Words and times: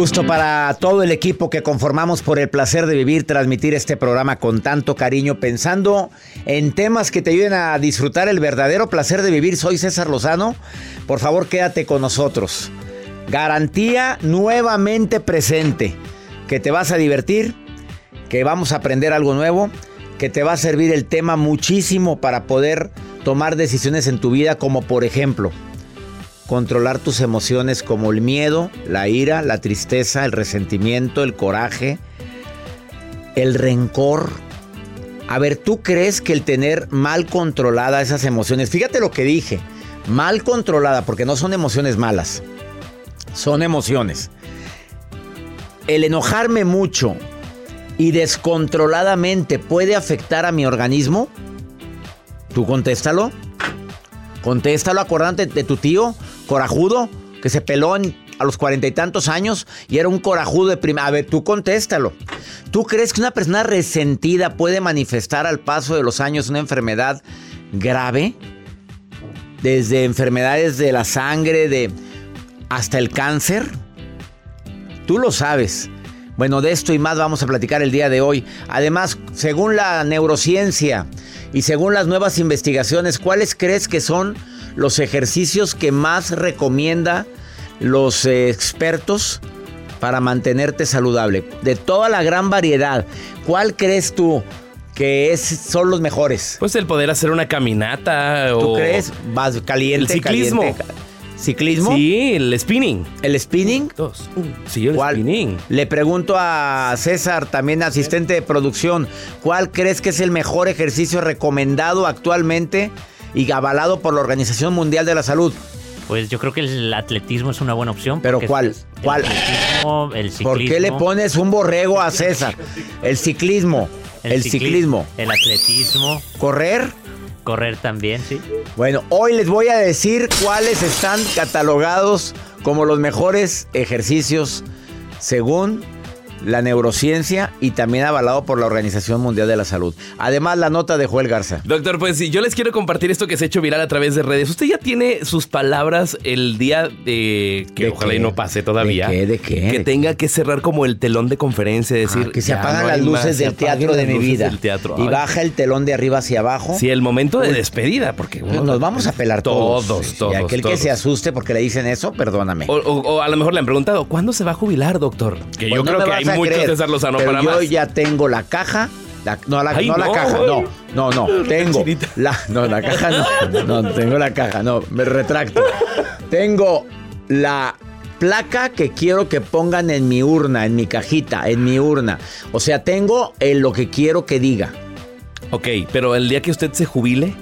Gusto 0.00 0.26
para 0.26 0.74
todo 0.80 1.02
el 1.02 1.12
equipo 1.12 1.50
que 1.50 1.62
conformamos 1.62 2.22
por 2.22 2.38
el 2.38 2.48
placer 2.48 2.86
de 2.86 2.94
vivir, 2.94 3.26
transmitir 3.26 3.74
este 3.74 3.98
programa 3.98 4.36
con 4.36 4.62
tanto 4.62 4.96
cariño, 4.96 5.40
pensando 5.40 6.08
en 6.46 6.72
temas 6.72 7.10
que 7.10 7.20
te 7.20 7.32
ayuden 7.32 7.52
a 7.52 7.78
disfrutar 7.78 8.26
el 8.26 8.40
verdadero 8.40 8.88
placer 8.88 9.20
de 9.20 9.30
vivir. 9.30 9.58
Soy 9.58 9.76
César 9.76 10.08
Lozano. 10.08 10.56
Por 11.06 11.18
favor, 11.18 11.48
quédate 11.48 11.84
con 11.84 12.00
nosotros. 12.00 12.72
Garantía 13.28 14.18
nuevamente 14.22 15.20
presente. 15.20 15.94
Que 16.48 16.60
te 16.60 16.70
vas 16.70 16.92
a 16.92 16.96
divertir, 16.96 17.54
que 18.30 18.42
vamos 18.42 18.72
a 18.72 18.76
aprender 18.76 19.12
algo 19.12 19.34
nuevo, 19.34 19.68
que 20.16 20.30
te 20.30 20.42
va 20.42 20.52
a 20.52 20.56
servir 20.56 20.94
el 20.94 21.04
tema 21.04 21.36
muchísimo 21.36 22.22
para 22.22 22.44
poder 22.44 22.88
tomar 23.22 23.54
decisiones 23.54 24.06
en 24.06 24.18
tu 24.18 24.30
vida, 24.30 24.54
como 24.56 24.80
por 24.80 25.04
ejemplo 25.04 25.52
controlar 26.50 26.98
tus 26.98 27.20
emociones 27.20 27.84
como 27.84 28.10
el 28.10 28.20
miedo, 28.20 28.72
la 28.84 29.06
ira, 29.06 29.40
la 29.40 29.60
tristeza, 29.60 30.24
el 30.24 30.32
resentimiento, 30.32 31.22
el 31.22 31.36
coraje, 31.36 32.00
el 33.36 33.54
rencor. 33.54 34.30
A 35.28 35.38
ver, 35.38 35.54
¿tú 35.54 35.80
crees 35.80 36.20
que 36.20 36.32
el 36.32 36.42
tener 36.42 36.88
mal 36.90 37.26
controlada 37.26 38.02
esas 38.02 38.24
emociones, 38.24 38.68
fíjate 38.68 38.98
lo 38.98 39.12
que 39.12 39.22
dije, 39.22 39.60
mal 40.08 40.42
controlada, 40.42 41.02
porque 41.02 41.24
no 41.24 41.36
son 41.36 41.52
emociones 41.52 41.96
malas, 41.98 42.42
son 43.32 43.62
emociones. 43.62 44.32
El 45.86 46.02
enojarme 46.02 46.64
mucho 46.64 47.14
y 47.96 48.10
descontroladamente 48.10 49.60
puede 49.60 49.94
afectar 49.94 50.46
a 50.46 50.50
mi 50.50 50.66
organismo? 50.66 51.28
Tú 52.52 52.66
contéstalo. 52.66 53.30
Contéstalo, 54.42 55.00
acordante 55.00 55.46
de 55.46 55.62
tu 55.62 55.76
tío 55.76 56.16
corajudo 56.50 57.08
que 57.40 57.48
se 57.48 57.60
peló 57.60 57.94
a 57.94 58.44
los 58.44 58.58
cuarenta 58.58 58.88
y 58.88 58.90
tantos 58.90 59.28
años 59.28 59.68
y 59.88 59.98
era 59.98 60.08
un 60.08 60.18
corajudo 60.18 60.70
de 60.70 60.76
primera. 60.76 61.06
A 61.06 61.10
ver, 61.12 61.24
tú 61.24 61.44
contéstalo. 61.44 62.12
¿Tú 62.72 62.82
crees 62.82 63.12
que 63.12 63.20
una 63.20 63.30
persona 63.30 63.62
resentida 63.62 64.56
puede 64.56 64.80
manifestar 64.80 65.46
al 65.46 65.60
paso 65.60 65.94
de 65.94 66.02
los 66.02 66.18
años 66.18 66.48
una 66.48 66.58
enfermedad 66.58 67.22
grave? 67.72 68.34
Desde 69.62 70.02
enfermedades 70.02 70.76
de 70.76 70.90
la 70.90 71.04
sangre, 71.04 71.68
de 71.68 71.92
hasta 72.68 72.98
el 72.98 73.10
cáncer. 73.10 73.70
Tú 75.06 75.18
lo 75.18 75.30
sabes. 75.30 75.88
Bueno, 76.36 76.62
de 76.62 76.72
esto 76.72 76.92
y 76.92 76.98
más 76.98 77.16
vamos 77.16 77.44
a 77.44 77.46
platicar 77.46 77.80
el 77.80 77.92
día 77.92 78.08
de 78.08 78.22
hoy. 78.22 78.44
Además, 78.68 79.18
según 79.34 79.76
la 79.76 80.02
neurociencia 80.02 81.06
y 81.52 81.62
según 81.62 81.94
las 81.94 82.08
nuevas 82.08 82.38
investigaciones, 82.38 83.20
¿cuáles 83.20 83.54
crees 83.54 83.86
que 83.86 84.00
son 84.00 84.34
los 84.76 84.98
ejercicios 84.98 85.74
que 85.74 85.92
más 85.92 86.30
recomienda 86.30 87.26
los 87.80 88.26
eh, 88.26 88.50
expertos 88.50 89.40
para 90.00 90.20
mantenerte 90.20 90.86
saludable. 90.86 91.44
De 91.62 91.76
toda 91.76 92.08
la 92.08 92.22
gran 92.22 92.50
variedad, 92.50 93.04
¿cuál 93.46 93.76
crees 93.76 94.14
tú 94.14 94.42
que 94.94 95.32
es, 95.32 95.40
son 95.40 95.90
los 95.90 96.00
mejores? 96.00 96.56
Pues 96.58 96.74
el 96.74 96.86
poder 96.86 97.10
hacer 97.10 97.30
una 97.30 97.48
caminata 97.48 98.48
¿Tú 98.50 98.74
crees? 98.74 99.12
Vas 99.34 99.60
caliente. 99.62 100.12
El 100.12 100.22
ciclismo. 100.22 100.74
¿Ciclismo? 101.38 101.94
Sí, 101.94 102.34
el 102.34 102.58
spinning. 102.58 103.06
¿El 103.22 103.38
spinning? 103.40 103.90
Dos. 103.96 104.28
Sí, 104.66 104.88
el 104.88 104.98
spinning. 104.98 105.56
Le 105.70 105.86
pregunto 105.86 106.34
a 106.38 106.94
César, 106.98 107.46
también 107.46 107.82
asistente 107.82 108.34
de 108.34 108.42
producción, 108.42 109.08
¿cuál 109.42 109.70
crees 109.70 110.02
que 110.02 110.10
es 110.10 110.20
el 110.20 110.30
mejor 110.30 110.68
ejercicio 110.68 111.22
recomendado 111.22 112.06
actualmente 112.06 112.90
y 113.34 113.50
avalado 113.50 114.00
por 114.00 114.14
la 114.14 114.20
Organización 114.20 114.74
Mundial 114.74 115.06
de 115.06 115.14
la 115.14 115.22
Salud? 115.22 115.52
Pues 116.08 116.28
yo 116.28 116.38
creo 116.40 116.52
que 116.52 116.60
el 116.60 116.92
atletismo 116.92 117.52
es 117.52 117.60
una 117.60 117.72
buena 117.72 117.92
opción. 117.92 118.20
¿Pero 118.20 118.40
cuál? 118.40 118.74
¿Cuál? 119.02 119.24
el 120.14 120.30
ciclismo. 120.30 120.52
¿Por 120.52 120.58
qué 120.58 120.80
le 120.80 120.92
pones 120.92 121.36
un 121.36 121.50
borrego 121.50 122.00
a 122.00 122.10
César? 122.10 122.56
El 123.02 123.16
ciclismo. 123.16 123.88
El, 124.22 124.42
ciclismo. 124.42 125.06
El 125.16 125.30
atletismo. 125.30 126.20
¿Correr? 126.38 126.90
Correr 127.44 127.76
también, 127.76 128.20
sí. 128.28 128.40
Bueno, 128.76 129.04
hoy 129.08 129.34
les 129.34 129.48
voy 129.48 129.68
a 129.68 129.78
decir 129.78 130.28
cuáles 130.42 130.82
están 130.82 131.20
catalogados 131.34 132.34
como 132.62 132.84
los 132.84 132.98
mejores 132.98 133.68
ejercicios 133.72 134.64
según 135.20 135.84
la 136.44 136.62
neurociencia 136.62 137.52
y 137.60 137.72
también 137.72 138.04
avalado 138.04 138.44
por 138.44 138.58
la 138.58 138.66
Organización 138.66 139.20
Mundial 139.20 139.48
de 139.48 139.56
la 139.56 139.64
Salud. 139.64 139.94
Además, 140.18 140.58
la 140.58 140.70
nota 140.70 140.98
de 140.98 141.06
Joel 141.06 141.28
Garza. 141.28 141.60
Doctor, 141.64 141.98
pues 141.98 142.18
yo 142.18 142.40
les 142.40 142.54
quiero 142.54 142.72
compartir 142.72 143.10
esto 143.10 143.26
que 143.26 143.36
se 143.36 143.44
ha 143.44 143.46
hecho 143.46 143.60
viral 143.60 143.80
a 143.80 143.88
través 143.88 144.14
de 144.14 144.22
redes. 144.22 144.50
Usted 144.50 144.66
ya 144.66 144.78
tiene 144.78 145.24
sus 145.24 145.46
palabras 145.46 146.18
el 146.24 146.58
día 146.58 146.88
de 146.88 147.66
que 147.74 147.88
ojalá 147.88 148.14
y 148.14 148.18
no 148.18 148.34
pase 148.34 148.62
todavía. 148.62 149.08
¿De 149.08 149.16
qué? 149.16 149.26
¿De 149.26 149.38
qué? 149.38 149.70
Que 149.70 149.80
tenga 149.80 150.14
que 150.14 150.28
cerrar 150.28 150.60
como 150.60 150.84
el 150.84 150.98
telón 150.98 151.28
de 151.28 151.36
conferencia, 151.36 151.96
ah, 151.96 152.00
decir 152.00 152.32
que 152.32 152.42
se 152.42 152.52
apagan 152.52 152.86
las 152.86 153.00
luces 153.00 153.38
del 153.38 153.54
teatro 153.54 153.94
de 153.94 154.06
mi 154.06 154.18
vida 154.18 154.50
teatro. 154.60 154.96
y 154.98 155.08
baja 155.08 155.42
el 155.42 155.52
telón 155.52 155.84
de 155.84 155.94
arriba 155.94 156.18
hacia 156.18 156.40
abajo. 156.40 156.76
Sí, 156.78 156.90
el 156.90 157.02
momento 157.02 157.40
de 157.40 157.52
despedida, 157.52 158.14
porque 158.14 158.40
nos 158.42 158.78
vamos 158.80 159.06
a 159.06 159.12
pelar 159.12 159.42
todos. 159.42 159.86
Todos, 159.86 160.14
todos. 160.14 160.32
Y 160.34 160.36
aquel 160.36 160.62
que 160.62 160.76
se 160.76 160.90
asuste 160.90 161.32
porque 161.32 161.54
le 161.54 161.60
dicen 161.60 161.86
eso, 161.86 162.12
perdóname. 162.12 162.66
O, 162.68 163.20
a 163.22 163.28
lo 163.28 163.36
mejor 163.36 163.54
le 163.54 163.60
han 163.60 163.66
preguntado, 163.66 164.04
¿cuándo 164.04 164.32
se 164.32 164.44
va 164.44 164.52
a 164.52 164.54
jubilar, 164.54 164.98
doctor? 164.98 165.38
Que 165.58 165.68
yo 165.70 165.82
pues 165.82 165.94
creo 165.94 166.04
que 166.04 166.12
hay 166.12 166.24
muchos 166.36 166.78
de 166.78 166.86
los 166.86 167.02
pero 167.02 167.42
yo 167.42 167.62
ya 167.62 167.86
tengo 167.86 168.28
la 168.28 168.42
caja. 168.42 168.88
no, 169.46 169.62
la, 169.62 169.74
no, 169.74 169.96
la 169.96 170.12
caja, 170.12 170.38
no, 170.38 170.64
no, 170.94 171.10
no, 171.10 171.26
tengo 171.44 171.84
la, 172.16 172.38
no, 172.48 172.66
la 172.66 172.80
caja 172.80 173.10
no, 173.10 173.64
no, 173.64 173.92
tengo 173.92 174.18
la 174.18 174.32
caja, 174.32 174.62
no, 174.62 174.82
me 174.90 175.04
retracto. 175.04 175.62
Tengo 176.30 176.86
la 177.28 177.74
placa 178.18 178.68
que 178.68 178.90
quiero 178.90 179.28
que 179.28 179.40
pongan 179.40 179.90
en 179.90 180.08
mi 180.08 180.22
urna, 180.22 180.66
en 180.66 180.76
mi 180.76 180.86
cajita, 180.86 181.48
en 181.48 181.64
mi 181.64 181.78
urna. 181.78 182.18
O 182.52 182.60
sea, 182.60 182.84
tengo 182.84 183.34
lo 183.40 183.72
que 183.72 183.90
quiero 183.90 184.26
que 184.26 184.38
diga. 184.38 184.72
Ok, 185.50 185.66
pero 185.92 186.14
el 186.14 186.28
día 186.28 186.40
que 186.42 186.50
usted 186.50 186.72
se 186.72 186.84
jubile. 186.84 187.34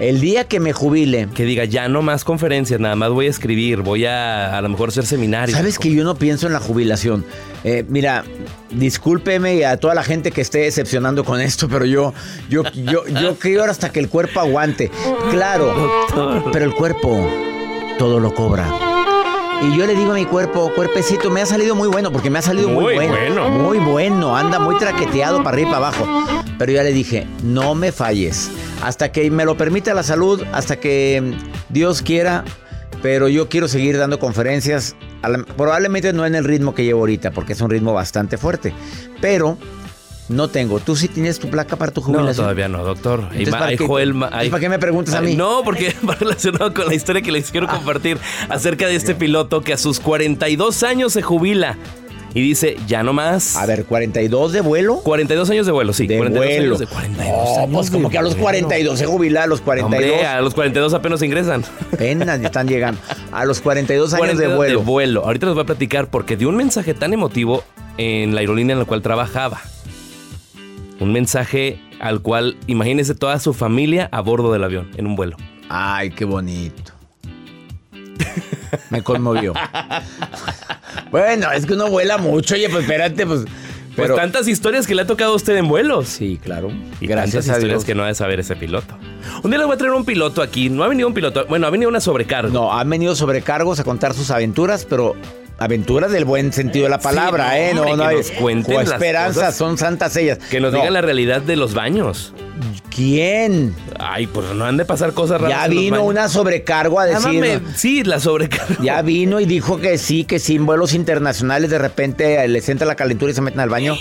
El 0.00 0.18
día 0.18 0.44
que 0.44 0.60
me 0.60 0.72
jubile. 0.72 1.28
Que 1.34 1.44
diga, 1.44 1.66
ya 1.66 1.86
no 1.88 2.00
más 2.00 2.24
conferencias, 2.24 2.80
nada 2.80 2.96
más 2.96 3.10
voy 3.10 3.26
a 3.26 3.30
escribir, 3.30 3.82
voy 3.82 4.06
a 4.06 4.56
a 4.56 4.62
lo 4.62 4.70
mejor 4.70 4.88
hacer 4.88 5.04
seminarios. 5.04 5.56
Sabes 5.56 5.78
que 5.78 5.92
yo 5.92 6.04
no 6.04 6.14
pienso 6.14 6.46
en 6.46 6.54
la 6.54 6.58
jubilación. 6.58 7.24
Eh, 7.64 7.84
mira, 7.86 8.24
discúlpeme 8.70 9.66
a 9.66 9.76
toda 9.76 9.94
la 9.94 10.02
gente 10.02 10.30
que 10.30 10.40
esté 10.40 10.60
decepcionando 10.60 11.22
con 11.22 11.38
esto, 11.38 11.68
pero 11.68 11.84
yo, 11.84 12.14
yo, 12.48 12.62
yo, 12.72 13.06
yo 13.08 13.34
creo 13.38 13.64
hasta 13.64 13.92
que 13.92 14.00
el 14.00 14.08
cuerpo 14.08 14.40
aguante. 14.40 14.90
Claro, 15.30 15.74
pero 16.50 16.64
el 16.64 16.72
cuerpo 16.72 17.28
todo 17.98 18.20
lo 18.20 18.34
cobra. 18.34 18.72
Y 19.62 19.76
yo 19.76 19.86
le 19.86 19.94
digo 19.94 20.12
a 20.12 20.14
mi 20.14 20.24
cuerpo, 20.24 20.72
cuerpecito, 20.74 21.28
me 21.28 21.42
ha 21.42 21.46
salido 21.46 21.74
muy 21.74 21.88
bueno, 21.88 22.10
porque 22.10 22.30
me 22.30 22.38
ha 22.38 22.42
salido 22.42 22.70
muy, 22.70 22.94
bueno, 22.94 23.12
bueno, 23.12 23.50
Muy 23.50 23.78
bueno, 23.78 24.34
anda 24.34 24.58
muy 24.58 24.78
traqueteado 24.78 25.42
para 25.42 25.50
arriba 25.50 25.68
y 25.68 25.72
para 25.72 25.88
abajo. 25.88 26.42
Pero 26.58 26.72
ya 26.72 26.82
le 26.82 26.94
dije, 26.94 27.26
no 27.42 27.74
me 27.74 27.92
falles 27.92 28.50
hasta 28.82 29.12
que 29.12 29.30
me 29.30 29.44
lo 29.44 29.56
permita 29.56 29.94
la 29.94 30.02
salud, 30.02 30.42
hasta 30.52 30.76
que 30.80 31.34
Dios 31.68 32.02
quiera, 32.02 32.44
pero 33.02 33.28
yo 33.28 33.48
quiero 33.48 33.68
seguir 33.68 33.96
dando 33.98 34.18
conferencias, 34.18 34.96
probablemente 35.56 36.12
no 36.12 36.26
en 36.26 36.34
el 36.34 36.44
ritmo 36.44 36.74
que 36.74 36.84
llevo 36.84 37.00
ahorita, 37.00 37.30
porque 37.30 37.52
es 37.54 37.60
un 37.60 37.70
ritmo 37.70 37.92
bastante 37.92 38.36
fuerte, 38.38 38.72
pero 39.20 39.56
No 40.28 40.46
tengo. 40.46 40.78
¿Tú 40.78 40.94
sí 40.94 41.08
tienes 41.08 41.40
tu 41.40 41.50
placa 41.50 41.74
para 41.74 41.90
tu 41.90 42.00
No, 42.02 42.06
jubilación? 42.06 42.36
todavía 42.44 42.68
no, 42.68 42.84
doctor. 42.84 43.18
Entonces, 43.32 43.48
ma- 43.50 43.58
¿para 43.58 43.70
hay 43.72 43.76
qué- 43.76 43.84
Joel 43.88 44.14
ma- 44.14 44.26
entonces, 44.26 44.44
hay- 44.44 44.50
¿para 44.50 44.60
qué 44.60 44.68
me 44.68 44.78
preguntas 44.78 45.14
a 45.16 45.20
mí? 45.22 45.34
No, 45.34 45.62
porque 45.64 45.92
va 46.08 46.14
relacionado 46.14 46.72
con 46.72 46.86
la 46.86 46.94
historia 46.94 47.20
que 47.20 47.32
les 47.32 47.50
quiero 47.50 47.66
Ah. 47.68 47.74
compartir 47.74 48.16
acerca 48.48 48.86
de 48.86 48.94
este 48.94 49.16
piloto 49.16 49.62
que 49.62 49.72
a 49.72 49.76
sus 49.76 49.98
42 49.98 50.84
años 50.84 51.14
se 51.14 51.22
jubila 51.22 51.76
y 52.32 52.40
dice, 52.42 52.76
ya 52.86 53.02
no 53.02 53.12
más. 53.12 53.56
A 53.56 53.66
ver, 53.66 53.86
¿42 53.86 54.50
de 54.50 54.60
vuelo? 54.60 55.00
42 55.02 55.50
años 55.50 55.66
de 55.66 55.72
vuelo, 55.72 55.92
sí. 55.92 56.06
De 56.06 56.16
42 56.16 56.46
vuelo. 56.46 56.64
años 56.64 56.78
de 56.78 56.86
42 56.86 57.26
No, 57.28 57.56
años 57.58 57.70
pues 57.72 57.90
como 57.90 58.08
de 58.08 58.12
que 58.12 58.18
a 58.18 58.22
los 58.22 58.32
vuelo. 58.34 58.44
42 58.44 58.98
se 58.98 59.06
jubila, 59.06 59.42
a 59.42 59.46
los 59.46 59.60
42 59.60 60.10
Hombre, 60.12 60.26
a 60.26 60.40
los 60.40 60.54
42 60.54 60.94
apenas 60.94 61.22
ingresan. 61.22 61.64
apenas 61.92 62.40
están 62.40 62.68
llegando. 62.68 63.00
A 63.32 63.44
los 63.44 63.60
42 63.60 64.14
años 64.14 64.38
de 64.38 64.46
42 64.46 64.56
vuelo. 64.56 64.78
De 64.80 64.84
vuelo. 64.84 65.24
Ahorita 65.24 65.46
les 65.46 65.54
voy 65.54 65.62
a 65.62 65.66
platicar 65.66 66.08
porque 66.10 66.36
dio 66.36 66.48
un 66.48 66.56
mensaje 66.56 66.94
tan 66.94 67.12
emotivo 67.12 67.64
en 67.98 68.34
la 68.34 68.40
aerolínea 68.40 68.74
en 68.74 68.78
la 68.80 68.84
cual 68.84 69.02
trabajaba. 69.02 69.60
Un 71.00 71.12
mensaje 71.12 71.80
al 71.98 72.20
cual, 72.22 72.56
imagínense 72.66 73.14
toda 73.14 73.38
su 73.40 73.54
familia 73.54 74.08
a 74.12 74.20
bordo 74.20 74.52
del 74.52 74.62
avión, 74.64 74.90
en 74.96 75.06
un 75.06 75.16
vuelo. 75.16 75.36
Ay, 75.68 76.10
qué 76.10 76.24
bonito. 76.24 76.92
Me 78.90 79.02
conmovió. 79.02 79.54
bueno, 81.10 81.50
es 81.52 81.66
que 81.66 81.72
uno 81.74 81.88
vuela 81.88 82.18
mucho, 82.18 82.54
oye, 82.54 82.68
pues 82.68 82.82
espérate, 82.82 83.26
pues. 83.26 83.44
Pues 83.96 84.06
Pero, 84.06 84.14
tantas 84.14 84.46
historias 84.46 84.86
que 84.86 84.94
le 84.94 85.02
ha 85.02 85.06
tocado 85.06 85.32
a 85.32 85.34
usted 85.34 85.56
en 85.56 85.66
vuelos. 85.66 86.06
sí, 86.08 86.38
claro. 86.42 86.70
Y 87.00 87.08
Gracias 87.08 87.44
tantas 87.44 87.48
a 87.48 87.52
historias 87.58 87.78
Dios. 87.80 87.84
que 87.84 87.94
no 87.96 88.04
ha 88.04 88.06
de 88.06 88.14
saber 88.14 88.38
ese 88.38 88.54
piloto. 88.54 88.96
Un 89.42 89.50
día 89.50 89.58
le 89.58 89.64
voy 89.66 89.74
a 89.74 89.76
traer 89.76 89.92
un 89.94 90.04
piloto 90.04 90.42
aquí. 90.42 90.70
No 90.70 90.84
ha 90.84 90.88
venido 90.88 91.08
un 91.08 91.12
piloto. 91.12 91.44
Bueno, 91.48 91.66
ha 91.66 91.70
venido 91.70 91.88
una 91.90 92.00
sobrecarga. 92.00 92.50
No, 92.52 92.72
han 92.72 92.88
venido 92.88 93.16
sobrecargos 93.16 93.80
a 93.80 93.84
contar 93.84 94.14
sus 94.14 94.30
aventuras, 94.30 94.86
pero 94.88 95.16
aventuras 95.60 96.10
del 96.10 96.24
buen 96.24 96.52
sentido 96.52 96.84
de 96.84 96.90
la 96.90 96.98
palabra, 96.98 97.58
¿eh? 97.60 97.72
No, 97.74 97.84
no 97.84 98.02
que 98.02 98.08
hay. 98.08 98.16
nos 98.16 98.30
cuenten 98.32 98.76
o 98.76 98.80
las 98.80 98.92
esperanzas, 98.92 99.54
son 99.54 99.78
santas 99.78 100.16
ellas. 100.16 100.38
Que 100.50 100.58
nos 100.58 100.72
No, 100.72 100.78
digan 100.78 100.94
la 100.94 101.02
realidad 101.02 101.42
de 101.42 101.54
los 101.54 101.74
baños. 101.74 102.32
¿Quién? 102.94 103.74
Ay, 103.98 104.26
pues 104.26 104.46
no 104.54 104.64
han 104.64 104.76
de 104.76 104.84
pasar 104.84 105.12
cosas 105.12 105.40
raras. 105.40 105.62
Ya 105.62 105.68
vino 105.68 106.02
una 106.02 106.28
sobrecargo 106.28 106.98
a 106.98 107.06
decir. 107.06 107.62
Sí, 107.76 108.02
la 108.02 108.18
sobrecarga. 108.20 108.76
Ya 108.82 109.00
vino 109.02 109.38
y 109.38 109.44
dijo 109.46 109.78
que 109.78 109.96
sí, 109.98 110.24
que 110.24 110.38
sí, 110.38 110.56
en 110.56 110.66
vuelos 110.66 110.94
internacionales 110.94 111.70
de 111.70 111.78
repente 111.78 112.46
les 112.48 112.68
entra 112.68 112.86
la 112.86 112.96
calentura 112.96 113.30
y 113.30 113.34
se 113.34 113.40
meten 113.42 113.60
al 113.60 113.68
baño. 113.68 113.94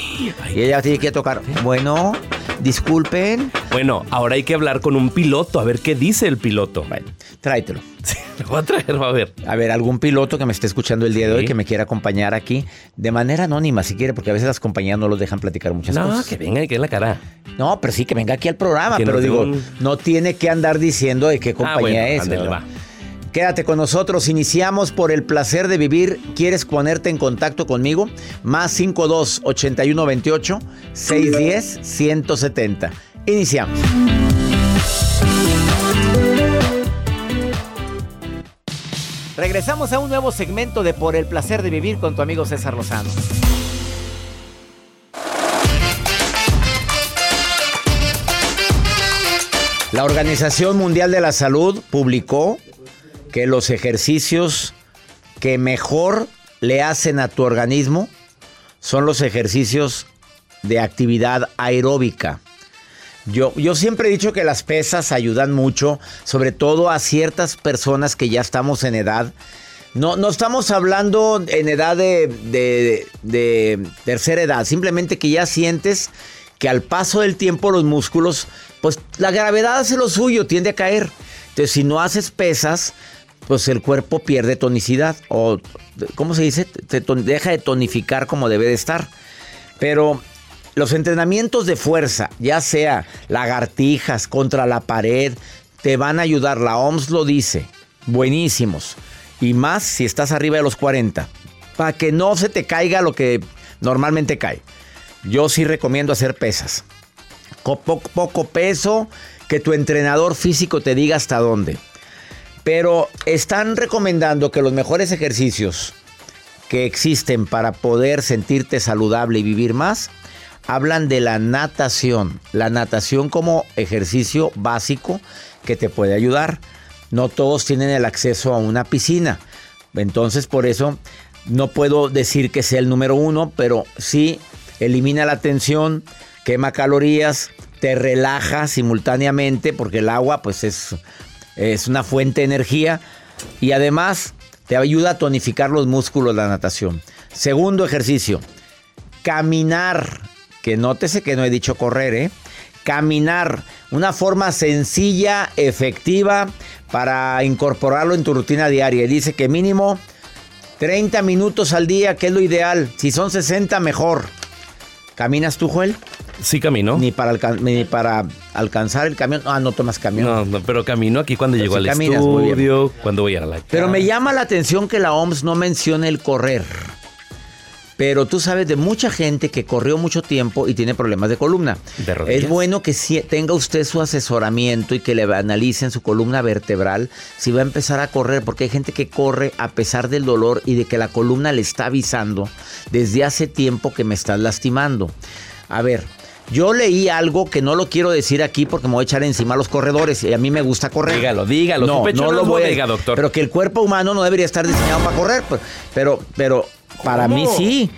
Y 0.56 0.62
ella 0.62 0.82
tiene 0.82 0.98
que 0.98 1.12
tocar. 1.12 1.42
Bueno, 1.64 2.14
disculpen. 2.62 3.52
Bueno, 3.72 4.06
ahora 4.12 4.36
hay 4.36 4.44
que 4.44 4.54
hablar 4.54 4.82
con 4.82 4.96
un 4.96 5.10
piloto, 5.10 5.60
a 5.60 5.64
ver 5.64 5.80
qué 5.80 5.96
dice 5.96 6.28
el 6.28 6.38
piloto. 6.38 6.84
Bueno, 6.88 7.08
tráetelo. 7.42 7.80
Sí, 8.02 8.16
lo 8.40 8.48
voy 8.48 8.60
a 8.60 8.62
traer, 8.64 9.00
va 9.02 9.10
a 9.10 9.12
ver. 9.12 9.34
A 9.46 9.58
ver, 9.58 9.72
algún 9.72 10.00
piloto 10.00 10.38
que 10.38 10.46
me 10.46 10.54
esté 10.54 10.68
escuchando 10.68 11.06
el 11.06 11.14
día 11.14 11.28
de 11.28 11.34
Sí. 11.34 11.40
hoy 11.40 11.46
que 11.46 11.54
me 11.54 11.66
quiera 11.66 11.84
acompañar 11.84 12.34
aquí 12.34 12.64
de 12.96 13.12
manera 13.12 13.44
anónima, 13.44 13.84
si 13.84 13.96
quiere, 13.96 14.14
porque 14.14 14.30
a 14.30 14.34
veces 14.34 14.48
las 14.48 14.62
compañías 14.62 14.98
no 14.98 15.10
los 15.10 15.20
dejan 15.20 15.40
platicar 15.40 15.74
muchas 15.74 15.96
No, 15.96 16.06
cosas. 16.08 16.26
que 16.26 16.38
venga 16.38 16.64
y 16.64 16.68
que 16.70 16.76
en 16.76 16.82
la 16.82 16.88
cara. 16.88 17.20
No, 17.58 17.82
pero 17.82 17.92
sí 17.92 18.06
que 18.06 18.16
venga 18.16 18.36
aquí 18.36 18.48
al 18.48 18.56
programa, 18.56 18.96
Que 18.96 19.06
pero 19.06 19.20
digo, 19.20 19.42
un- 19.42 19.62
no 19.82 19.98
tiene 19.98 20.36
que 20.38 20.50
andar 20.50 20.80
diciendo 20.80 21.28
de 21.28 21.42
qué 21.42 21.54
compañía 21.54 22.04
ah, 22.04 22.08
bueno, 22.08 22.24
es. 22.24 22.30
¿verdad? 22.30 22.50
va. 22.52 22.64
Quédate 23.32 23.64
con 23.64 23.78
nosotros, 23.78 24.28
iniciamos 24.28 24.92
por 24.92 25.12
el 25.12 25.24
placer 25.24 25.68
de 25.68 25.78
vivir. 25.78 26.20
¿Quieres 26.36 26.66
ponerte 26.66 27.10
en 27.10 27.18
contacto 27.18 27.68
conmigo? 27.68 28.10
Más 28.44 28.72
52 28.72 29.42
81 29.44 30.06
28 30.06 30.60
610 30.94 31.80
170. 31.82 32.92
Iniciamos. 33.28 33.80
Regresamos 39.38 39.94
a 39.94 40.00
un 40.00 40.10
nuevo 40.10 40.32
segmento 40.32 40.84
de 40.84 40.94
Por 40.94 41.16
el 41.16 41.26
placer 41.26 41.62
de 41.62 41.70
vivir 41.70 42.00
con 42.00 42.16
tu 42.16 42.22
amigo 42.22 42.46
César 42.46 42.74
Lozano. 42.74 43.10
La 49.92 50.04
Organización 50.04 50.78
Mundial 50.78 51.12
de 51.12 51.22
la 51.22 51.32
Salud 51.32 51.82
publicó 51.90 52.58
que 53.32 53.48
los 53.48 53.70
ejercicios 53.70 54.74
que 55.40 55.58
mejor 55.58 56.28
le 56.60 56.82
hacen 56.82 57.20
a 57.20 57.28
tu 57.28 57.44
organismo 57.44 58.10
son 58.80 59.06
los 59.06 59.22
ejercicios 59.22 60.06
de 60.64 60.80
actividad 60.80 61.50
aeróbica. 61.58 62.40
Yo, 63.26 63.54
yo 63.56 63.76
siempre 63.76 64.08
he 64.10 64.12
dicho 64.12 64.34
que 64.34 64.44
las 64.44 64.64
pesas 64.64 65.12
ayudan 65.12 65.52
mucho, 65.52 66.00
sobre 66.24 66.52
todo 66.52 66.90
a 66.90 67.00
ciertas 67.00 67.56
personas 67.56 68.16
que 68.16 68.30
ya 68.30 68.42
estamos 68.42 68.84
en 68.84 68.96
edad. 68.96 69.34
No, 69.94 70.16
no 70.16 70.30
estamos 70.30 70.72
hablando 70.72 71.44
en 71.48 71.68
edad 71.68 71.96
de, 71.98 72.28
de- 72.28 73.08
de 73.24 73.80
tercera 74.06 74.42
edad, 74.42 74.66
simplemente 74.66 75.18
que 75.18 75.30
ya 75.30 75.46
sientes 75.46 76.10
que 76.58 76.70
al 76.70 76.82
paso 76.82 77.22
del 77.22 77.36
tiempo 77.38 77.72
los 77.72 77.84
músculos, 77.86 78.48
pues 78.82 79.00
la 79.18 79.32
gravedad 79.32 79.80
hace 79.80 79.96
lo 79.96 80.10
suyo, 80.10 80.46
tiende 80.46 80.72
a 80.72 80.76
caer. 80.76 81.10
Entonces, 81.50 81.72
si 81.72 81.84
no 81.84 82.02
haces 82.02 82.32
pesas, 82.32 82.94
pues 83.50 83.68
el 83.68 83.82
cuerpo 83.82 84.20
pierde 84.20 84.56
tonicidad 84.56 85.16
o, 85.28 85.58
¿cómo 86.14 86.36
se 86.36 86.44
dice? 86.44 86.66
Te 86.66 87.02
deja 87.02 87.50
de 87.50 87.58
tonificar 87.58 88.28
como 88.28 88.48
debe 88.48 88.68
de 88.68 88.74
estar. 88.76 89.08
Pero 89.80 90.22
los 90.76 90.94
entrenamientos 90.94 91.66
de 91.66 91.76
fuerza, 91.76 92.30
ya 92.38 92.62
sea 92.62 93.08
lagartijas 93.28 94.28
contra 94.28 94.68
la 94.68 94.82
pared, 94.82 95.34
te 95.82 95.98
van 95.98 96.20
a 96.20 96.22
ayudar. 96.22 96.60
La 96.60 96.78
OMS 96.78 97.10
lo 97.10 97.26
dice. 97.26 97.66
Buenísimos. 98.06 98.96
Y 99.42 99.56
más 99.56 99.82
si 99.82 100.06
estás 100.06 100.32
arriba 100.32 100.58
de 100.58 100.64
los 100.64 100.76
40. 100.76 101.28
Para 101.76 101.94
que 101.94 102.12
no 102.12 102.38
se 102.38 102.50
te 102.50 102.66
caiga 102.68 103.02
lo 103.02 103.14
que 103.14 103.42
normalmente 103.82 104.38
cae. 104.38 104.62
Yo 105.24 105.50
sí 105.50 105.66
recomiendo 105.66 106.14
hacer 106.14 106.36
pesas. 106.36 106.84
Co- 107.64 107.80
po- 107.80 108.00
poco 108.00 108.44
peso, 108.44 109.10
que 109.48 109.60
tu 109.60 109.74
entrenador 109.74 110.36
físico 110.36 110.82
te 110.82 110.94
diga 110.94 111.16
hasta 111.16 111.40
dónde. 111.40 111.80
Pero 112.70 113.10
están 113.26 113.78
recomendando 113.78 114.52
que 114.52 114.62
los 114.62 114.72
mejores 114.72 115.12
ejercicios 115.12 115.96
que 116.70 116.86
existen 116.86 117.48
para 117.48 117.72
poder 117.72 118.22
sentirte 118.22 118.80
saludable 118.80 119.40
y 119.40 119.42
vivir 119.44 119.74
más, 119.74 120.12
hablan 120.68 121.10
de 121.10 121.20
la 121.20 121.40
natación. 121.40 122.40
La 122.54 122.70
natación 122.70 123.30
como 123.30 123.66
ejercicio 123.76 124.52
básico 124.54 125.20
que 125.66 125.78
te 125.78 125.90
puede 125.90 126.14
ayudar. 126.14 126.60
No 127.10 127.28
todos 127.28 127.66
tienen 127.66 127.90
el 127.90 128.06
acceso 128.06 128.54
a 128.54 128.60
una 128.60 128.84
piscina. 128.84 129.40
Entonces 129.96 130.46
por 130.46 130.68
eso 130.68 131.00
no 131.48 131.70
puedo 131.70 132.08
decir 132.08 132.52
que 132.52 132.62
sea 132.62 132.78
el 132.78 132.88
número 132.88 133.16
uno, 133.16 133.52
pero 133.56 133.86
sí 133.98 134.40
elimina 134.80 135.26
la 135.26 135.40
tensión, 135.40 136.04
quema 136.46 136.72
calorías, 136.72 137.50
te 137.80 137.96
relaja 137.96 138.68
simultáneamente 138.68 139.74
porque 139.74 140.00
el 140.00 140.10
agua 140.10 140.44
pues 140.44 140.64
es, 140.64 140.96
es 141.60 141.88
una 141.88 142.04
fuente 142.04 142.42
de 142.42 142.46
energía 142.46 143.02
y 143.60 143.74
además 143.74 144.34
te 144.68 144.78
ayuda 144.78 145.12
a 145.12 145.18
tonificar 145.18 145.70
los 145.70 145.88
músculos 145.88 146.36
la 146.36 146.48
natación. 146.48 147.02
Segundo 147.34 147.86
ejercicio, 147.86 148.40
caminar. 149.24 150.22
Que 150.62 150.78
nótese 150.78 151.22
que 151.22 151.36
no 151.36 151.46
he 151.46 151.50
dicho 151.50 151.76
correr, 151.76 152.14
¿eh? 152.14 152.32
Caminar. 152.84 153.64
Una 153.92 154.14
forma 154.14 154.52
sencilla, 154.52 155.50
efectiva 155.56 156.48
para 156.92 157.44
incorporarlo 157.44 158.14
en 158.14 158.24
tu 158.24 158.34
rutina 158.34 158.68
diaria. 158.68 159.08
Dice 159.08 159.34
que 159.34 159.48
mínimo 159.48 159.98
30 160.80 161.22
minutos 161.22 161.74
al 161.74 161.88
día, 161.88 162.16
que 162.16 162.28
es 162.28 162.34
lo 162.34 162.42
ideal. 162.42 162.92
Si 162.98 163.12
son 163.12 163.32
60, 163.32 163.80
mejor. 163.80 164.26
¿Caminas 165.16 165.58
tú, 165.58 165.68
Joel? 165.70 165.96
Sí 166.42 166.60
caminó. 166.60 166.98
Ni 166.98 167.12
para, 167.12 167.34
ni 167.60 167.84
para 167.84 168.26
alcanzar 168.54 169.08
el 169.08 169.16
camión. 169.16 169.42
Ah, 169.46 169.60
no 169.60 169.72
tomas 169.72 170.00
camión. 170.00 170.28
No, 170.28 170.46
no, 170.46 170.62
pero 170.62 170.86
caminó 170.86 171.20
aquí 171.20 171.36
cuando 171.36 171.56
Pero 171.56 171.64
llegó 171.64 171.76
al 171.78 171.86
caminas 171.86 172.22
estudio, 172.22 172.92
cuando 173.04 173.24
voy 173.24 173.36
a 173.36 173.42
la 173.42 173.62
Pero 173.70 173.88
me 173.88 174.04
llama 174.04 174.34
la 174.34 174.42
atención 174.42 174.88
que 174.88 175.00
la 175.00 175.14
OMS 175.14 175.44
no 175.44 175.56
mencione 175.56 176.08
el 176.08 176.20
correr. 176.20 176.64
Pero 178.00 178.26
tú 178.26 178.40
sabes 178.40 178.66
de 178.66 178.78
mucha 178.78 179.12
gente 179.12 179.52
que 179.52 179.66
corrió 179.66 179.98
mucho 179.98 180.22
tiempo 180.22 180.70
y 180.70 180.74
tiene 180.74 180.96
problemas 180.96 181.30
de 181.30 181.36
columna. 181.36 181.78
De 181.98 182.16
rodillas. 182.16 182.44
es 182.44 182.50
bueno 182.50 182.82
que 182.82 182.94
tenga 183.28 183.54
usted 183.54 183.84
su 183.84 184.00
asesoramiento 184.00 184.96
y 184.96 185.02
que 185.02 185.16
le 185.16 185.24
analicen 185.24 185.92
su 185.92 186.02
columna 186.02 186.42
vertebral 186.42 187.10
si 187.38 187.52
va 187.52 187.60
a 187.60 187.64
empezar 187.64 188.00
a 188.00 188.08
correr, 188.08 188.42
porque 188.42 188.64
hay 188.64 188.70
gente 188.70 188.94
que 188.94 189.10
corre 189.10 189.52
a 189.58 189.72
pesar 189.72 190.08
del 190.08 190.24
dolor 190.24 190.62
y 190.66 190.76
de 190.76 190.86
que 190.86 190.98
la 190.98 191.10
columna 191.10 191.52
le 191.52 191.60
está 191.60 191.88
avisando 191.88 192.48
desde 192.90 193.26
hace 193.26 193.48
tiempo 193.48 193.94
que 193.94 194.06
me 194.06 194.16
estás 194.16 194.40
lastimando. 194.40 195.12
A 195.68 195.82
ver, 195.82 196.06
yo 196.52 196.74
leí 196.74 197.10
algo 197.10 197.50
que 197.50 197.62
no 197.62 197.76
lo 197.76 197.90
quiero 197.90 198.10
decir 198.12 198.42
aquí 198.44 198.66
porque 198.66 198.88
me 198.88 198.94
voy 198.96 199.02
a 199.02 199.04
echar 199.04 199.24
encima 199.24 199.54
a 199.54 199.58
los 199.58 199.68
corredores 199.70 200.24
y 200.24 200.34
a 200.34 200.38
mí 200.38 200.52
me 200.52 200.62
gusta 200.62 200.90
correr. 200.90 201.16
Dígalo, 201.16 201.46
dígalo, 201.46 201.86
No, 201.86 202.04
no 202.12 202.32
lo 202.32 202.46
voy 202.46 202.62
a 202.64 202.66
bodega, 202.66 202.88
doctor. 202.88 203.16
Pero 203.16 203.32
que 203.32 203.42
el 203.42 203.50
cuerpo 203.50 203.82
humano 203.82 204.14
no 204.14 204.24
debería 204.24 204.46
estar 204.46 204.66
diseñado 204.68 205.00
para 205.04 205.16
correr. 205.16 205.44
pues, 205.48 205.62
Pero, 205.94 206.20
pero 206.36 206.66
para 207.04 207.24
¿Cómo? 207.24 207.36
mí 207.36 207.48
sí. 207.58 207.90